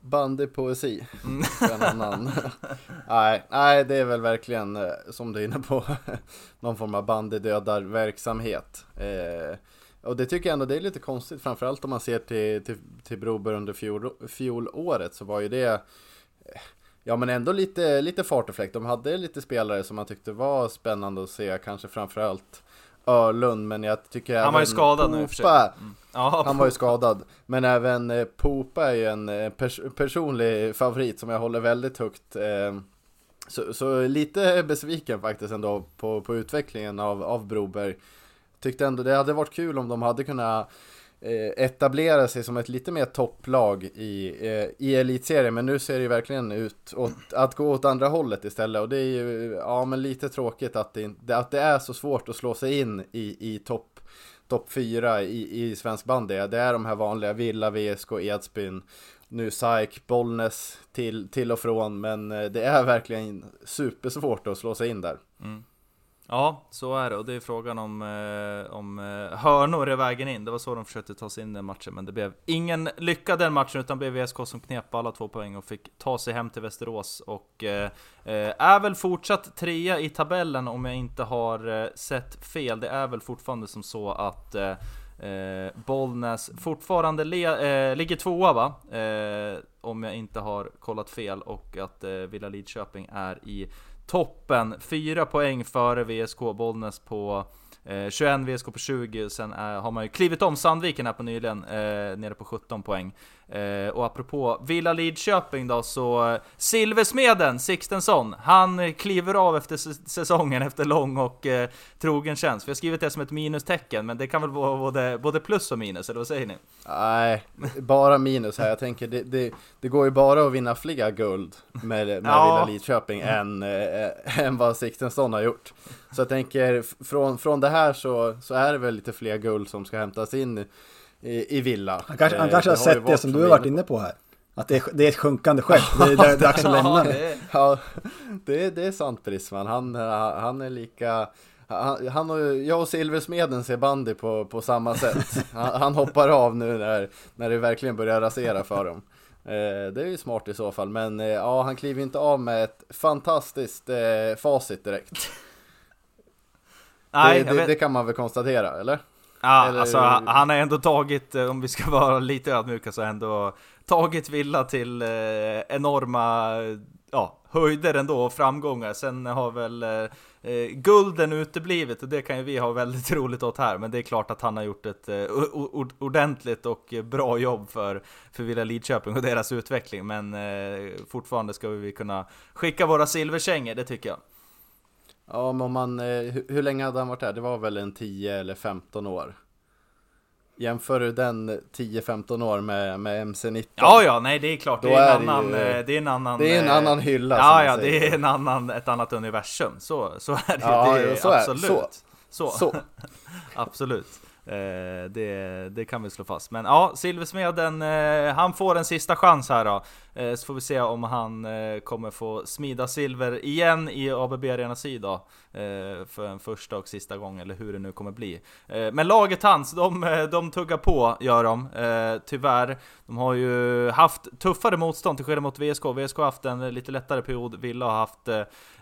[0.00, 1.06] Bandypoesi.
[1.24, 1.42] Mm.
[1.72, 2.30] En annan.
[3.08, 5.84] nej, nej, det är väl verkligen eh, som du är inne på.
[6.60, 8.84] någon form av bandydödarverksamhet.
[8.96, 9.56] Eh,
[10.02, 11.42] och det tycker jag ändå det är lite konstigt.
[11.42, 15.64] Framförallt om man ser till, till, till Broberg under fjol, fjolåret så var ju det
[16.44, 16.60] eh,
[17.04, 18.72] Ja men ändå lite, lite fart och fläkt.
[18.72, 21.58] De hade lite spelare som man tyckte var spännande att se.
[21.64, 22.62] Kanske framförallt
[23.06, 23.68] Örlund.
[23.68, 25.44] Men jag tycker Han var ju skadad nu i och för sig.
[25.44, 25.94] Popa- Mm.
[26.14, 27.22] Ja, han var ju skadad.
[27.46, 31.98] Men även eh, Popa är ju en eh, pers personlig favorit som jag håller väldigt
[31.98, 32.36] högt.
[32.36, 32.80] Eh,
[33.48, 37.96] så, så lite besviken faktiskt ändå på, på utvecklingen av, av Broberg.
[38.60, 40.70] Tyckte ändå det hade varit kul om de hade kunnat
[41.24, 45.54] Eh, etablera sig som ett lite mer topplag i, eh, i elitserien.
[45.54, 48.82] Men nu ser det ju verkligen ut åt, att gå åt andra hållet istället.
[48.82, 52.28] Och det är ju ja, men lite tråkigt att det, att det är så svårt
[52.28, 54.00] att slå sig in i, i topp
[54.48, 56.34] topp fyra i, i svensk bandy.
[56.34, 58.82] Det är de här vanliga Villa, VSK, Edsbyn,
[59.28, 62.00] nu SAIK, Bollnäs till, till och från.
[62.00, 65.18] Men eh, det är verkligen supersvårt att slå sig in där.
[65.40, 65.64] Mm.
[66.28, 67.16] Ja, så är det.
[67.16, 70.44] Och det är frågan om, eh, om eh, hörnor är vägen in.
[70.44, 71.94] Det var så de försökte ta sig in i den matchen.
[71.94, 75.28] Men det blev ingen lycka den matchen, utan det blev VSK som knep alla två
[75.28, 77.20] poäng och fick ta sig hem till Västerås.
[77.20, 77.90] Och eh,
[78.24, 82.80] eh, är väl fortsatt trea i tabellen om jag inte har eh, sett fel.
[82.80, 84.74] Det är väl fortfarande som så att eh,
[85.22, 88.96] Eh, Bollnäs fortfarande le, eh, ligger tvåa va?
[88.98, 93.68] Eh, om jag inte har kollat fel och att eh, Villa Lidköping är i
[94.12, 94.74] toppen.
[94.80, 97.44] Fyra poäng före VSK Bollnäs på
[97.84, 99.30] eh, 21, VSK på 20.
[99.30, 102.82] Sen är, har man ju klivit om Sandviken här på nyligen, eh, nere på 17
[102.82, 103.12] poäng.
[103.52, 109.76] Eh, och apropå Villa Lidköping då, så eh, Silversmeden Sixtensson, han kliver av efter
[110.08, 112.68] säsongen efter lång och eh, trogen tjänst.
[112.68, 115.72] Vi har skrivit det som ett minustecken, men det kan väl vara både, både plus
[115.72, 116.56] och minus, eller vad säger ni?
[116.86, 117.44] Nej,
[117.78, 118.68] bara minus här.
[118.68, 122.44] Jag tänker det, det, det går ju bara att vinna fler guld med, med Ja.
[122.44, 125.72] Villa Lidköping än, äh, än vad Sixtensson har gjort.
[126.10, 129.68] Så jag tänker från, från det här så, så är det väl lite fler guld
[129.68, 130.64] som ska hämtas in
[131.22, 132.02] i, i Villa.
[132.06, 133.98] Han kanske, han Eh, kanske har ju sett det som du har varit inne på
[133.98, 134.12] här.
[134.54, 135.80] Att det är, det är ett sjunkande skepp.
[135.98, 137.12] Det är, det är dags att lämna Ja, det.
[137.12, 137.78] det är- Ja,
[138.46, 139.66] det, det är sant Brisman.
[139.66, 141.28] Han, han är lika...
[141.66, 145.44] Han, han och jag och Silversmeden ser bandy på, på samma sätt.
[145.52, 149.02] Han, han hoppar av nu när, när det verkligen börjar rasera för dem.
[149.44, 152.40] Eh, det är ju smart i så fall, men eh, ja, han kliver inte av
[152.40, 153.96] med ett fantastiskt eh,
[154.38, 155.30] facit direkt.
[157.10, 158.98] Nej, det, det kan man väl konstatera, eller?
[159.42, 163.02] Ja, Eller- alltså han har ändå tagit, eh, om vi ska vara lite ödmjuka, så
[163.02, 163.54] har ändå
[163.86, 165.08] tagit Villa till eh,
[165.68, 166.54] enorma
[167.10, 168.92] ja, höjder ändå och framgångar.
[168.92, 169.88] Sen har väl eh,
[170.52, 173.78] eh, gulden uteblivit och det kan ju vi ha väldigt roligt åt här.
[173.78, 175.24] Men det är klart att han har gjort ett eh,
[175.98, 178.02] ordentligt och bra jobb för,
[178.32, 180.06] för Villa Lidköping och deras utveckling.
[180.06, 184.18] Men eh, fortfarande ska vi kunna skicka våra silverkängor, det tycker jag.
[185.32, 187.32] Ja, men om man, eh, hur, hur länge hade han varit där?
[187.32, 189.34] Det var väl en 10 eller 15 år?
[190.56, 193.64] Jämför du den 10-15 år med, med MC-19?
[193.74, 194.82] Ja, ja, nej det är klart.
[194.82, 196.38] Då Det är, är en det annan, ju- eh, det är en annan...
[196.38, 198.00] det är en eh, annan hylla, Ja, ja, säger.
[198.00, 199.72] det är en annan, ett annat universum.
[199.78, 201.60] Så, så är det, Ja, det är så är- absolut.
[201.60, 201.88] så.
[202.30, 202.50] Så.
[202.50, 202.74] Så.
[203.54, 204.06] absolut.
[204.46, 206.50] Eh, det, det kan vi slå fast.
[206.50, 209.82] Men ja, Silversmeden, eh, han får en sista chans här då.
[210.14, 214.44] Eh, så får vi se om han eh, kommer få smida silver igen i ABB
[214.44, 215.26] Arena Syd då.
[215.52, 218.40] Eh, för en första och sista gång, eller hur det nu kommer bli.
[218.92, 220.00] Men laget hans, de,
[220.32, 221.68] de tuggar på, gör de.
[222.26, 222.78] Tyvärr.
[223.06, 225.84] De har ju haft tuffare motstånd till skillnad mot VSK.
[225.84, 228.28] VSK har haft en lite lättare period, Villa har haft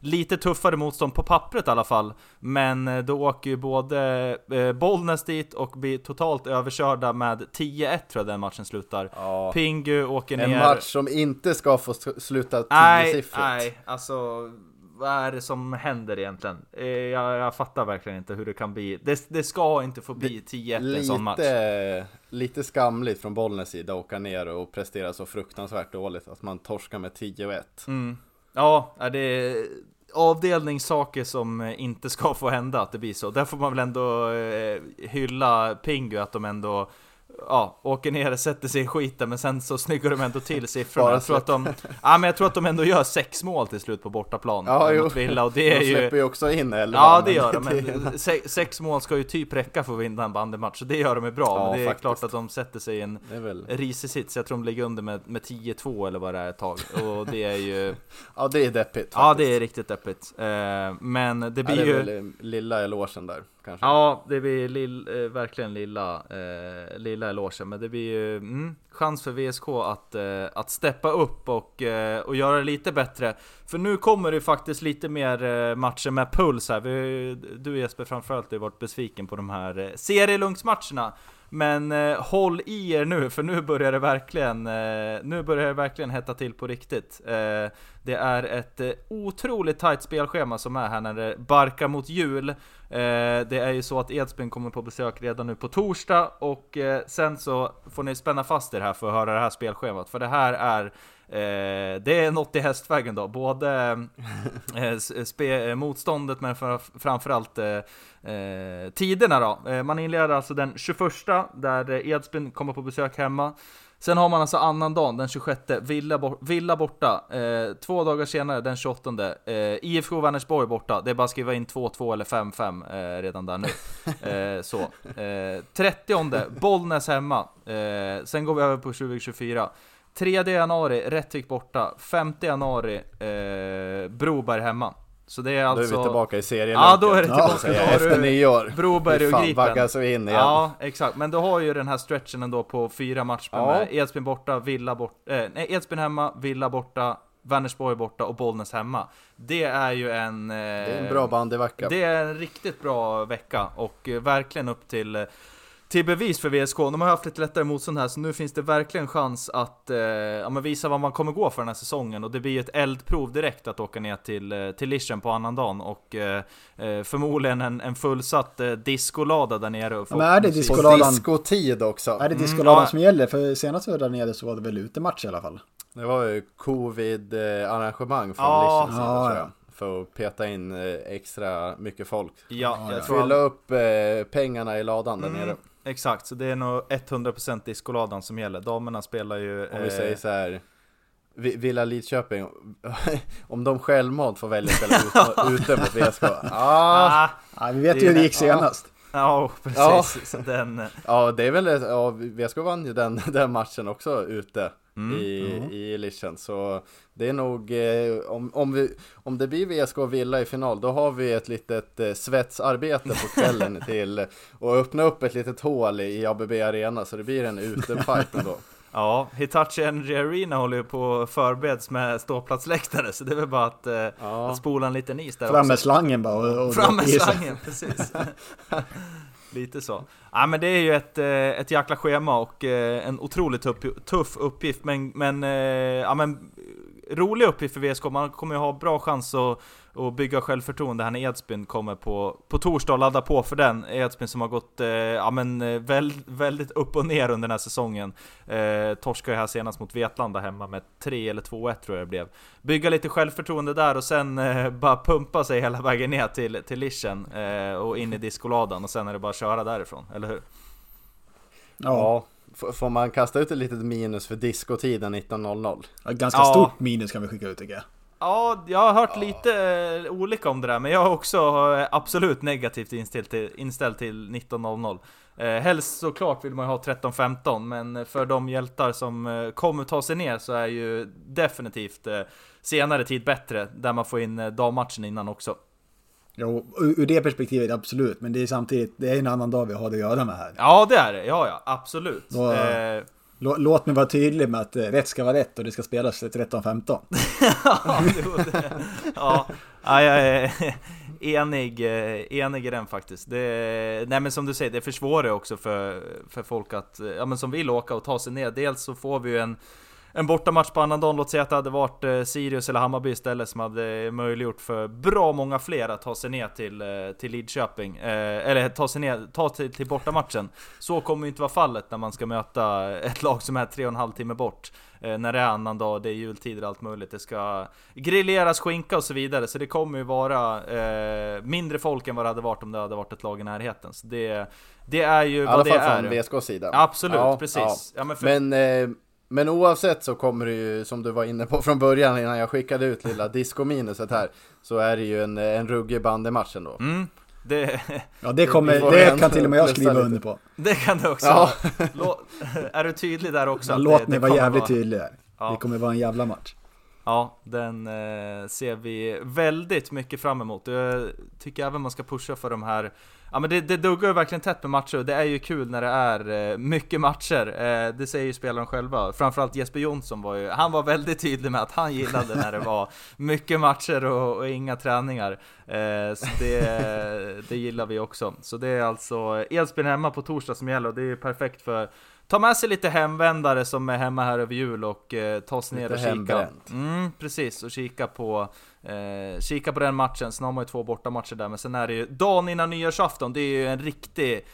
[0.00, 2.12] lite tuffare motstånd på pappret i alla fall.
[2.38, 4.38] Men då åker ju både
[4.80, 9.10] Bollnäs dit dit och blir totalt överkörda med 10-1 tror jag den matchen slutar.
[9.16, 9.52] Ja.
[9.52, 10.44] Pingu åker ner...
[10.44, 13.38] En match som inte ska få sluta Nej, tiosiffrigt.
[13.38, 14.50] nej, alltså
[15.00, 16.66] vad är det som händer egentligen?
[16.72, 18.98] Eh, Jag, jag fattar verkligen inte hur det kan bli.
[19.02, 21.40] Det, det ska inte få bli 10-1 en sån match.
[22.28, 26.58] Lite, skamligt från Bollnäs sida att åka ner och prestera så fruktansvärt dåligt att man
[26.58, 27.84] torskar med 10 och 1.
[27.86, 28.18] Mm.
[28.52, 29.66] Ja, det är
[30.14, 33.30] avdelningssaker som inte ska få hända att det blir så.
[33.30, 36.90] Där får man väl ändå eh, hylla Pingu att de ändå
[37.48, 41.10] Ja, åker ner, sätter sig i skiten men sen så snyggar de ändå till siffrorna.
[41.10, 41.68] Jag tror att de,
[42.02, 44.92] ja men jag tror att de ändå gör sex mål till slut på bortaplan Ja,
[45.02, 46.98] mot Villa och det är De ju släpper ju också in 11.
[46.98, 50.24] Ja det gör de, men se, sex mål ska ju typ räcka för att vinna
[50.24, 51.46] en bandymatch, så det gör de ju bra.
[51.46, 52.00] Ja, men det är faktiskt.
[52.00, 55.02] klart att de sätter sig i en väl, risig sits, jag tror de ligger under
[55.02, 56.78] med, med 10-2 eller vad det är ett tag.
[57.04, 57.94] Och det är ju,
[58.36, 60.32] ja det är deppigt ja det är riktigt deppigt.
[60.38, 60.46] Eh,
[61.00, 62.32] men det ja, blir det är ju...
[62.40, 63.86] lilla elogen där kanske.
[63.86, 68.76] Ja, det blir lill, eh, verkligen lilla, eh, lilla elogen, men det blir ju mm,
[68.90, 73.36] chans för VSK att, eh, att steppa upp och, eh, och göra det lite bättre.
[73.66, 76.80] För nu kommer det faktiskt lite mer eh, matcher med puls här.
[76.80, 81.12] Vi, du Jesper framförallt har ju varit besviken på de här eh, serielunksmatcherna.
[81.52, 85.72] Men eh, håll i er nu, för nu börjar det verkligen, eh, nu börjar det
[85.72, 87.20] verkligen hetta till på riktigt.
[87.26, 87.68] Eh,
[88.02, 92.48] det är ett eh, otroligt tajt spelschema som är här när det barkar mot jul.
[92.48, 92.56] Eh,
[93.48, 97.02] det är ju så att Edsbyn kommer på besök redan nu på torsdag och eh,
[97.06, 100.10] sen så får ni spänna fast er här för att höra det här spelschemat.
[100.10, 100.92] För det här är
[101.32, 103.98] eh, det är något i hästvägen då, både
[104.76, 109.70] eh, spe, eh, motståndet men för, framförallt eh, eh, tiderna då.
[109.70, 111.12] Eh, man inleder alltså den 21
[111.54, 113.54] där eh, Edsbyn kommer på besök hemma.
[114.02, 117.24] Sen har man alltså annan dagen, den 26, Villa, bort, Villa borta.
[117.30, 121.00] Eh, två dagar senare, den 28, eh, IFK Vänersborg borta.
[121.00, 123.68] Det är bara att skriva in 2-2 eller 5-5 eh, redan där nu.
[124.30, 124.78] Eh, så.
[125.20, 127.48] Eh, 30, Bollnäs hemma.
[127.66, 129.70] Eh, sen går vi över på 2024.
[130.18, 131.94] 3 januari, Rättvik borta.
[131.98, 134.94] 5 januari, eh, Broberg hemma.
[135.26, 135.94] Så det är Då alltså...
[135.94, 136.80] är vi tillbaka i serien.
[136.80, 137.58] Ja, då är det tillbaka.
[137.66, 138.72] Då har Efter du nyår.
[138.76, 139.64] Broberg och fan, Gripen.
[139.64, 140.40] vaggas vi in igen.
[140.40, 141.16] Ja, exakt.
[141.16, 143.66] Men du har ju den här stretchen ändå på fyra matcher Ja.
[143.66, 148.72] med Edsbyn borta, Villa borta, eh, nej, Edsbyn hemma, Villa borta, Vänersborg borta och Bollnäs
[148.72, 149.08] hemma.
[149.36, 150.50] Det är ju en...
[150.50, 151.88] Eh, Det är en bra bandyvecka.
[151.88, 155.22] Det är en riktigt bra vecka och eh, verkligen upp till eh,
[155.90, 156.76] till bevis för VSK.
[156.76, 159.96] De har haft lite lättare motstånd här, så nu finns det verkligen chans att eh,
[159.98, 162.24] ja, visa vad man kommer gå för den här säsongen.
[162.24, 165.30] Och det blir ju ett eldprov direkt att åka ner till, eh, till Lischen på
[165.30, 165.80] annandagen.
[165.80, 166.42] Och eh,
[166.76, 169.98] eh, förmodligen en, en fullsatt eh, discolada där nere.
[169.98, 172.10] Och Ja, men är det Discoladan- diskotid också.
[172.10, 172.86] Är det Mm, discoladan ja.
[172.86, 173.26] som gäller?
[173.26, 175.60] För senast vi var där nere så var det väl utematch i alla fall.
[175.92, 178.80] Det var ju covid-arrangemang från Ja.
[178.86, 179.36] Lichens sida tror ja.
[179.36, 179.50] jag.
[179.74, 182.32] För att peta in eh, extra mycket folk.
[182.48, 183.04] Ja, Ja, jag ja.
[183.04, 183.66] tror Fylla upp
[184.30, 185.56] pengarna i ladan där Mm, nere.
[185.84, 188.60] Exakt, så det är nog 100% discoladan som gäller.
[188.60, 189.68] Damerna spelar ju...
[189.68, 190.60] Om vi eh, säger så här.
[191.34, 192.48] Vi- Villa Lidköping,
[193.48, 196.22] om de självmant får välja att spela ut, ute mot VSK.
[196.52, 198.86] Ah, Ah, vi vet ju hur det gick senast.
[199.12, 199.78] ja, precis.
[199.78, 200.02] Ja.
[200.24, 204.24] Så den, eh, ja, det är väl, ja, VSK vann ju den, den matchen också
[204.26, 205.20] ute Mm.
[205.20, 206.36] i, i Lichen.
[206.36, 206.82] Så
[207.14, 210.80] det är nog, eh, om, om, vi, om det blir VSK och Villa i final,
[210.80, 214.26] då har vi ett litet eh, svetsarbete på kvällen till
[214.58, 218.56] och öppna upp ett litet hål i ABB Arena, så det blir en utefight ändå.
[218.92, 223.46] Ja, Hitachi Energy Arena håller ju på att förbereds med ståplatsläktare, så det är väl
[223.46, 224.50] bara att, eh, Ja.
[224.50, 227.56] att spola en liten is där Fram med slangen bara och, och Fram med slangen,
[227.64, 228.12] precis.
[229.50, 230.04] Lite så.
[230.32, 231.26] Ja men det är ju ett, eh,
[231.60, 236.50] ett jäkla schema och eh, en otroligt tuff, tuff uppgift, men, men, eh, ja, men
[237.10, 238.04] rolig uppgift för VSK.
[238.04, 239.62] Man kommer ju ha bra chans att,
[239.94, 243.84] att bygga självförtroende här när Edsbyn kommer på, på torsdag och ladda på för den.
[243.84, 247.50] Edsbyn som har gått eh, ja, men, eh, väl, väldigt upp och ner under den
[247.50, 248.12] här säsongen.
[248.46, 252.28] Eh, torskade här senast mot Vetlanda hemma med 3 eller 2-1 tror jag det blev.
[252.62, 256.78] Bygga lite självförtroende där och sen eh, bara pumpa sig hela vägen ner till, till
[256.78, 260.28] Lichen eh, och in i discoladan och sen är det bara att köra därifrån, eller
[260.28, 260.40] hur?
[261.76, 262.24] Ja,
[262.72, 265.84] får man kasta ut ett litet minus för diskotiden 19.00?
[266.12, 266.44] ganska Ja.
[266.44, 267.82] stort minus kan vi skicka ut tycker jag.
[268.20, 269.54] Ja, jag har hört lite
[270.06, 271.38] eh, olika om det där, men jag är också
[271.78, 274.98] eh, absolut negativt inställd till, inställd till 19.00.
[275.36, 280.02] Eh, helst såklart vill man ju ha 13.15, men för de hjältar som kommer ta
[280.02, 282.06] sig ner så är ju definitivt
[282.62, 285.54] senare tid bättre, där man får in dammatchen innan också.
[286.34, 289.74] Jo, ur det perspektivet absolut, men det är samtidigt, det är en annan dag vi
[289.74, 290.52] har det att göra med här.
[290.56, 291.24] Ja, det är det.
[291.24, 292.24] Ja, ja, absolut.
[292.30, 293.02] Då- Eh,
[293.42, 296.22] Låt mig vara tydlig med att eh, rätt ska vara rätt och det ska spelas
[296.22, 296.98] 13-15.
[299.14, 299.46] ja,
[299.82, 300.52] ja, jag är
[301.20, 303.30] enig, eh, enig i den faktiskt.
[303.30, 307.38] Det, nej men som du säger, det försvårar också för, för folk att, ja men
[307.38, 308.50] som vill åka och ta sig ner.
[308.50, 309.56] Dels så får vi ju en
[310.12, 313.48] en bortamatch på annandagen, låt säga att det hade varit eh, Sirius eller Hammarby istället
[313.48, 316.88] som hade möjliggjort för bra många fler att ta sig ner till, eh,
[317.18, 317.96] till Lidköping.
[317.96, 320.48] Eh, eller ta sig ner, ta till, till bortamatchen.
[320.78, 323.86] Så kommer ju inte vara fallet när man ska möta ett lag som är tre
[323.86, 324.72] och en halv timme bort.
[325.02, 327.10] när det är annandag, det är jultider och allt möjligt.
[327.10, 329.46] Det ska grilleras skinka och så vidare.
[329.46, 330.60] Så det kommer ju vara
[331.42, 333.92] mindre folk än vad det hade varit om det hade varit ett lag i närheten.
[333.92, 334.46] Så det,
[334.86, 335.74] det är ju vad det är.
[335.74, 336.70] I alla fall från VSKs sida.
[336.72, 337.56] Absolut, ja, precis.
[337.56, 337.76] Ja.
[337.96, 338.40] Ja, men, för...
[338.40, 338.96] men
[339.32, 342.50] men oavsett så kommer det ju, som du var inne på från början innan jag
[342.50, 344.28] skickade ut lilla disco-minuset här,
[344.62, 346.76] så är det ju en, en ruggig bandymatch ändå.
[346.80, 347.06] Mm.
[347.42, 347.80] Det,
[348.20, 350.04] ja det, kommer, det kan till och med jag skriva lite.
[350.04, 350.38] under på.
[350.56, 351.26] Det kan du också.
[351.26, 351.52] Ja.
[352.72, 353.78] är du tydlig där också?
[353.78, 354.68] Låt mig vara jävligt vara...
[354.68, 355.10] tydlig där.
[355.38, 355.50] Ja.
[355.50, 356.54] Det kommer vara en jävla match.
[357.10, 360.66] Ja, den eh, ser vi väldigt mycket fram emot.
[360.66, 362.92] Jag tycker även man ska pusha för de här
[363.32, 365.70] Ja men det, det duggar ju verkligen tätt med matcher och det är ju kul
[365.70, 367.46] när det är eh, mycket matcher.
[367.46, 369.12] Eh, det säger ju spelarna själva.
[369.12, 372.58] Framförallt Jesper Jonsson var ju, han var väldigt tydlig med att han gillade när det
[372.58, 375.32] var mycket matcher och, och inga träningar.
[375.66, 378.34] Eh, så det, det gillar vi också.
[378.40, 381.62] Så det är alltså Edsbyn hemma på torsdag som gäller och det är ju perfekt
[381.62, 381.90] för
[382.30, 385.78] Ta med sig lite hemvändare som är hemma här över jul och eh, ta sig
[385.78, 386.48] ner och kika.
[386.70, 388.48] Mm, precis, och kika på,
[388.82, 390.32] eh, kika på den matchen.
[390.32, 393.32] Sen har man ju två bortamatcher där, men sen är det ju dagen innan nyårsafton,
[393.32, 394.46] det är ju en riktig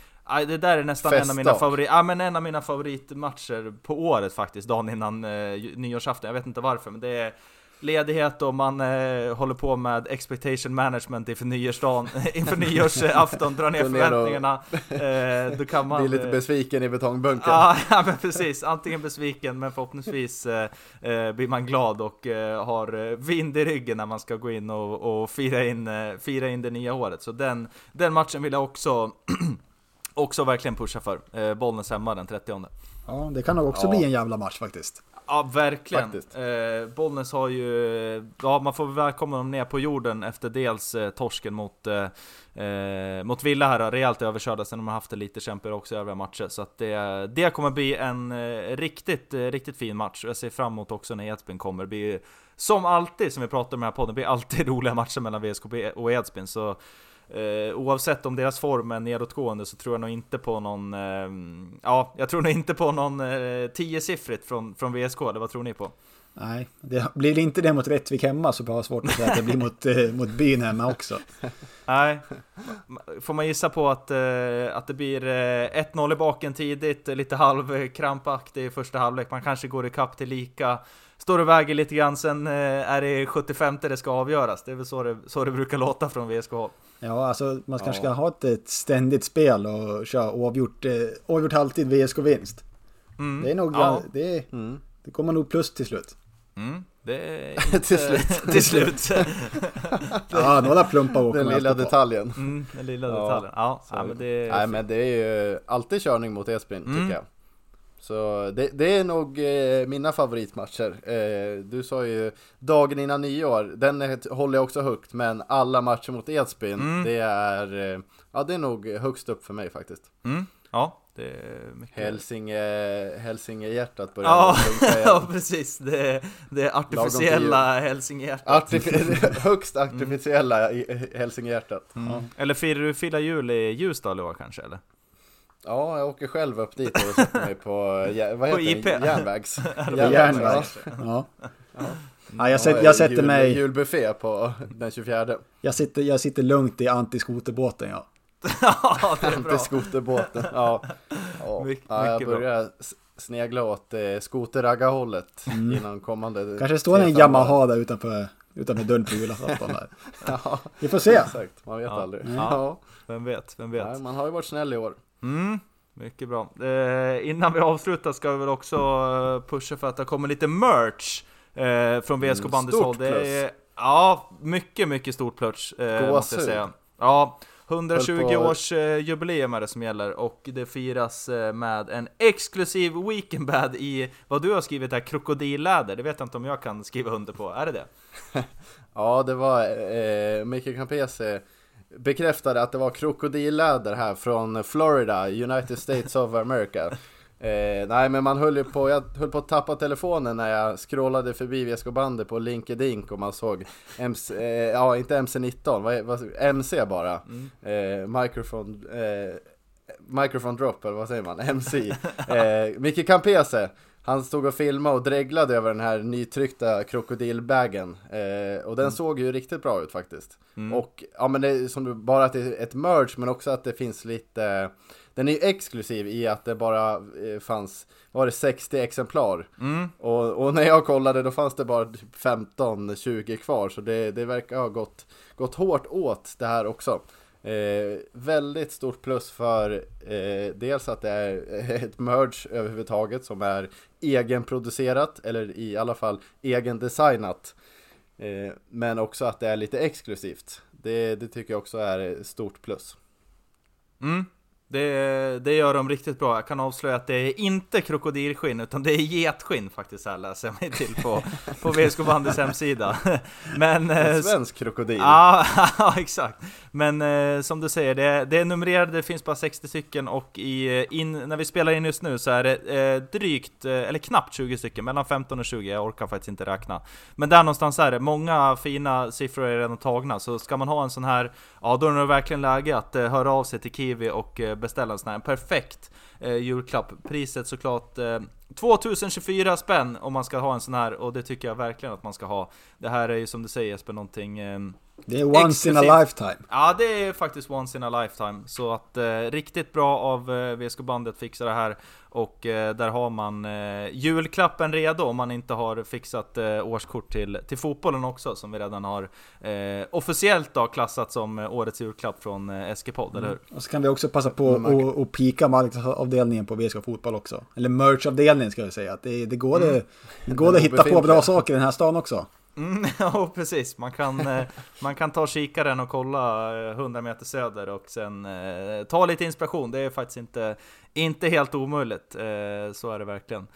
[0.46, 4.00] det där är nästan en av mina favorit, ja, men en av mina favoritmatcher på
[4.00, 5.30] året faktiskt, dagen innan eh,
[5.76, 6.28] nyårsafton.
[6.28, 7.34] Jag vet inte varför, men det är
[7.80, 13.82] ledighet och man eh, håller på med expectation management inför nyårsdagen, inför nyårsafton, drar ner
[13.82, 14.62] förväntningarna.
[14.88, 16.00] Eh, då kan man...
[16.00, 17.50] Blir lite eh, besviken i betongbunkern.
[17.50, 18.62] Ja, ja, men precis.
[18.62, 20.70] Antingen besviken, men förhoppningsvis eh,
[21.00, 24.70] eh, blir man glad och eh, har vind i ryggen när man ska gå in
[24.70, 25.88] och, och fira, in,
[26.20, 27.22] fira in det nya året.
[27.22, 29.10] Så den, den matchen vill jag också,
[30.14, 31.20] också verkligen pusha för.
[31.32, 32.64] Eh, Bollnäs hemma den 30
[33.06, 33.90] Ja, det kan nog också ja.
[33.90, 35.02] bli en jävla match faktiskt.
[35.26, 36.12] Ja, verkligen.
[36.14, 41.10] Eh, Bollnäs har ju, ja man får välkomna dem ner på jorden efter dels eh,
[41.10, 45.40] torsken mot, eh, eh mot Villa här, rejält överkörda, sen de har haft det lite
[45.40, 46.48] kämpigare också i övriga matcher.
[46.48, 50.24] Så att det, det kommer bli en eh, riktigt, eh, riktigt fin match.
[50.24, 51.84] Jag ser fram emot också när Edsbyn kommer.
[51.84, 52.20] Det blir,
[52.56, 55.20] som alltid, som vi pratar om i den här podden, det blir alltid roliga matcher
[55.20, 55.64] mellan VSK
[55.94, 56.46] och Edsbyn.
[56.46, 56.76] Så
[57.34, 60.94] Uh, oavsett om deras form är nedåtgående så tror jag nog inte på någon...
[60.94, 61.30] Uh,
[61.82, 65.62] ja, jag tror nog inte på någon uh, tiosiffrigt från, från VSK, eller vad tror
[65.62, 65.90] ni på?
[66.34, 69.36] Nej, det blir inte det mot Rättvik hemma så har jag svårt att säga att
[69.36, 71.18] det blir mot, uh, mot byn hemma också.
[71.86, 72.18] Nej,
[73.20, 74.10] får man gissa på att,
[74.70, 79.86] att det blir 1-0 i baken tidigt, lite halvkrampaktig i första halvlek, man kanske går
[79.86, 80.78] ikapp till lika
[81.18, 84.62] står och väger lite grann, sen är det 75 det ska avgöras.
[84.64, 86.52] Det är väl så det, så det brukar låta från VSK.
[87.00, 90.92] Ja, alltså man kanske ska ha ett, ett ständigt spel och köra oavgjort, eh,
[91.26, 92.64] oavgjort halvtid VSK-vinst.
[93.18, 93.42] Mm.
[93.44, 94.02] Det är nog, ja.
[94.12, 94.80] det, mm.
[95.04, 96.16] det kommer nog plus till slut.
[96.56, 96.84] Mm.
[97.02, 97.80] Det är inte...
[97.80, 98.42] till slut.
[98.52, 99.10] till slut.
[100.28, 102.32] ja, några plumpar åker Den lilla detaljen.
[102.36, 103.52] Mm, den lilla detaljen.
[103.56, 104.52] Ja, ja men det är...
[104.52, 107.10] Nej, men det är ju alltid körning mot Esbyn, tycker mm.
[107.10, 107.24] jag.
[108.06, 110.90] Så det, det är nog eh, mina favoritmatcher.
[111.02, 115.80] Eh, du sa ju dagen innan nyår, den är, håller jag också högt, men alla
[115.80, 117.04] matcher mot Edsbyn, mm.
[117.04, 118.00] det är, eh,
[118.32, 120.02] ja det är nog högst upp för mig faktiskt.
[120.24, 120.46] Mm.
[120.70, 121.96] Ja, det är mycket...
[121.96, 122.58] Hälsinge,
[123.18, 124.56] Hälsingehjärtat börjar ja,
[125.04, 125.78] ja, precis.
[125.78, 128.62] Det, det artificiella Hälsingehjärtat.
[128.62, 130.98] Artific högst artificiella mm.
[131.14, 131.96] Hälsingehjärtat.
[131.96, 132.12] Mm.
[132.12, 132.22] Ja.
[132.36, 134.78] Eller firar du firar jul i Ljusdal i år kanske, eller?
[135.64, 137.72] Ja, jag åker själv upp dit och sätter mig på,
[138.36, 138.84] vad heter IP.
[138.84, 138.90] det?
[139.04, 139.58] Järnvägs.
[139.96, 140.78] Järnvägs.
[140.84, 141.26] Ja.
[141.78, 141.84] Ja.
[142.38, 143.52] Ja, jag, sätter, jag sätter jul, mig...
[143.52, 145.38] Julbuffé på den 24.
[145.60, 148.06] Jag sitter, jag sitter lugnt i antiskoterbåten ja.
[148.60, 149.52] ja, det är bra.
[149.52, 150.82] Antiskoterbåten, ja.
[151.40, 151.64] ja.
[151.64, 152.70] My, ja jag börjar
[153.16, 155.72] snegla åt eh, skoterraggarhållet mm.
[155.72, 156.56] innan kommande...
[156.58, 159.88] Kanske står en Yamaha där utanför, utanför dörren på julafton där.
[160.26, 161.14] ja, Vi får se.
[161.14, 162.02] Exakt, man vet ja.
[162.02, 162.22] aldrig.
[162.36, 162.80] Ja.
[163.06, 163.86] Vem vet, vem vet.
[163.86, 164.94] Ja, man har ju varit snäll i år.
[165.22, 165.60] Mm,
[165.94, 166.52] mycket bra.
[166.60, 170.46] Eh, innan vi avslutar ska vi väl också eh, pusha för att det kommer lite
[170.46, 172.96] merch eh, från VSK mm, Bandys håll.
[172.96, 175.72] Det är, ja, mycket, mycket stort plus.
[175.72, 176.70] Eh, måste jag säga.
[176.98, 177.38] Ja,
[177.68, 182.92] 120 års eh, jubileum är det som gäller och det firas eh, med en exklusiv
[183.08, 185.96] weekendbad i vad du har skrivit här, krokodilläder.
[185.96, 187.50] Det vet jag inte om jag kan skriva under på.
[187.50, 187.86] Är det det?
[188.94, 191.40] ja, det var eh, Mikael Campese
[191.88, 196.90] bekräftade att det var krokodilläder här från Florida, United States of America.
[197.38, 200.78] Eh, nej men man höll ju på, jag höll på att tappa telefonen när jag
[200.78, 203.64] scrollade förbi VSK-bandet på LinkedIn och man såg
[203.98, 207.20] MC, eh, ja inte MC19, vad, vad, MC bara.
[207.28, 207.50] Mm.
[207.62, 209.34] Eh, microphone, eh,
[210.22, 211.40] microphone drop eller vad säger man?
[211.40, 211.92] MC.
[212.28, 213.70] Eh, Micke Campese,
[214.06, 217.96] han stod och filmade och dreglade över den här nytryckta krokodilbagen.
[218.10, 218.90] Eh, och den Mm.
[218.92, 220.38] såg ju riktigt bra ut faktiskt.
[220.74, 223.50] Och ja men det är som du, bara att det är ett merge men också
[223.50, 224.70] att det finns lite
[225.14, 229.48] Den är ju exklusiv i att det bara eh, fanns, var det 60 exemplar?
[229.60, 229.88] Mm.
[229.98, 234.24] Och, och när jag kollade då fanns det bara typ 15-20 kvar så det, det
[234.24, 237.00] verkar ha gått, gått hårt åt det här också.
[237.46, 241.36] Eh, väldigt stort plus för eh, dels att det är
[241.84, 243.70] ett merge överhuvudtaget som är
[244.00, 247.54] egenproducerat eller i alla fall egendesignat.
[248.18, 250.62] Eh, men också att det är lite exklusivt.
[250.70, 252.96] Det, det tycker jag också är ett stort plus.
[254.02, 254.24] Mm.
[254.68, 256.34] Det, det gör de riktigt bra.
[256.34, 260.48] Jag kan avslöja att det är inte krokodilskinn, utan det är getskinn faktiskt här läser
[260.48, 261.22] jag mig till på,
[261.62, 262.96] på VSK Bandys hemsida.
[263.56, 263.90] Men...
[263.90, 264.98] eh, En svensk krokodil.
[264.98, 265.46] Ja,
[265.78, 266.42] ja, exakt.
[266.70, 270.38] Men eh, som du säger, det, det är numrerade, det finns bara 60 stycken och
[270.38, 273.72] i, eh, in, när vi spelar in just nu så är det eh, drygt, eh,
[273.72, 276.82] eller knappt 20 stycken, mellan 15 och 20, jag orkar faktiskt inte räkna.
[277.14, 280.82] Men där någonstans är det, många fina siffror är redan tagna, så ska man ha
[280.82, 283.72] en sån här, ja då är det verkligen läge att eh, höra av sig till
[283.72, 285.90] Kiwi och eh, beställa en sån här, perfekt
[286.20, 286.92] eh, julklapp.
[287.08, 288.20] Priset såklart eh,
[288.54, 292.02] 2024 spänn om man ska ha en sån här, och det tycker jag verkligen att
[292.02, 292.50] man ska ha.
[292.78, 294.58] Det här är ju som du säger Jesper, någonting eh,
[295.04, 296.00] det är once in a Exklusivt.
[296.00, 296.36] lifetime.
[296.50, 298.42] Ja, det är faktiskt once in a lifetime.
[298.46, 301.76] Så att eh, riktigt bra av eh, VSK-bandet fixa det här.
[302.08, 307.12] Och eh, där har man eh, julklappen redo om man inte har fixat eh, årskort
[307.12, 308.36] till, till fotbollen också.
[308.36, 313.16] Som vi redan har eh, officiellt då klassat som eh, årets julklapp från eh, SG-podd,
[313.16, 313.38] eller hur?
[313.56, 317.14] Och så kan vi också passa på Mm, att och pika marknadsavdelningen på VSK Fotboll
[317.14, 317.44] också.
[317.56, 318.92] Eller merch-avdelningen ska jag säga.
[318.92, 319.82] Att det, det går, det,
[320.24, 322.26] det går Den att hitta på bra saker i den här stan också.
[322.56, 323.78] Mm, ja, precis.
[323.78, 324.44] Man kan, eh,
[324.82, 329.24] man kan ta kikaren och kolla eh, 100 meter söder och sen eh, ta lite
[329.24, 329.70] inspiration.
[329.70, 330.56] Det är faktiskt inte,
[330.94, 332.14] inte helt omöjligt.
[332.14, 333.46] Eh, så är det verkligen.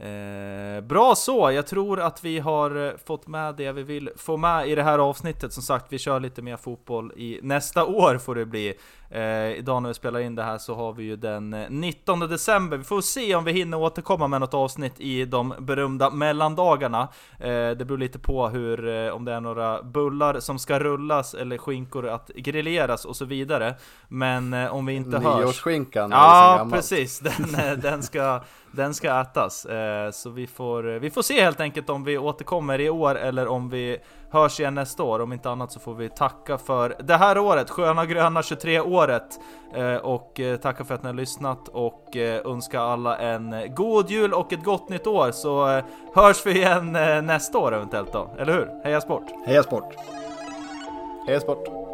[0.00, 4.36] Eh, bra så, jag tror att vi har eh, fått med det vi vill få
[4.36, 5.52] med i det här avsnittet.
[5.52, 8.74] Som sagt, vi kör lite mer fotboll i nästa år får det bli.
[9.10, 12.20] Eh, idag när vi spelar in det här så har vi ju den eh, 19
[12.20, 12.76] december.
[12.76, 17.08] Vi får se om vi hinner återkomma med något avsnitt i de berömda mellandagarna.
[17.38, 21.34] Eh, det beror lite på hur, eh, om det är några bullar som ska rullas
[21.34, 23.74] eller skinkor att grilleras och så vidare.
[24.08, 25.40] Men eh, om vi inte hörs...
[25.40, 27.18] Nyårsskinkan Ja, precis.
[27.18, 28.40] Den, eh, den, ska,
[28.72, 29.64] den ska ätas.
[29.64, 33.14] Eh, så vi får, eh, vi får se helt enkelt om vi återkommer i år
[33.14, 33.98] eller om vi
[34.30, 35.20] hörs igen nästa år.
[35.20, 39.40] Om inte annat så får vi tacka för det här året, Sköna Gröna 23-året.
[39.74, 44.52] Eh, och tacka för att ni har lyssnat och önska alla en god jul och
[44.52, 45.30] ett gott nytt år.
[45.30, 45.82] Så
[46.14, 46.92] hörs vi igen
[47.26, 48.84] nästa år eventuellt då, eller hur?
[48.84, 49.24] Heja sport!
[49.46, 49.94] Heja sport!
[51.26, 51.89] Heja sport!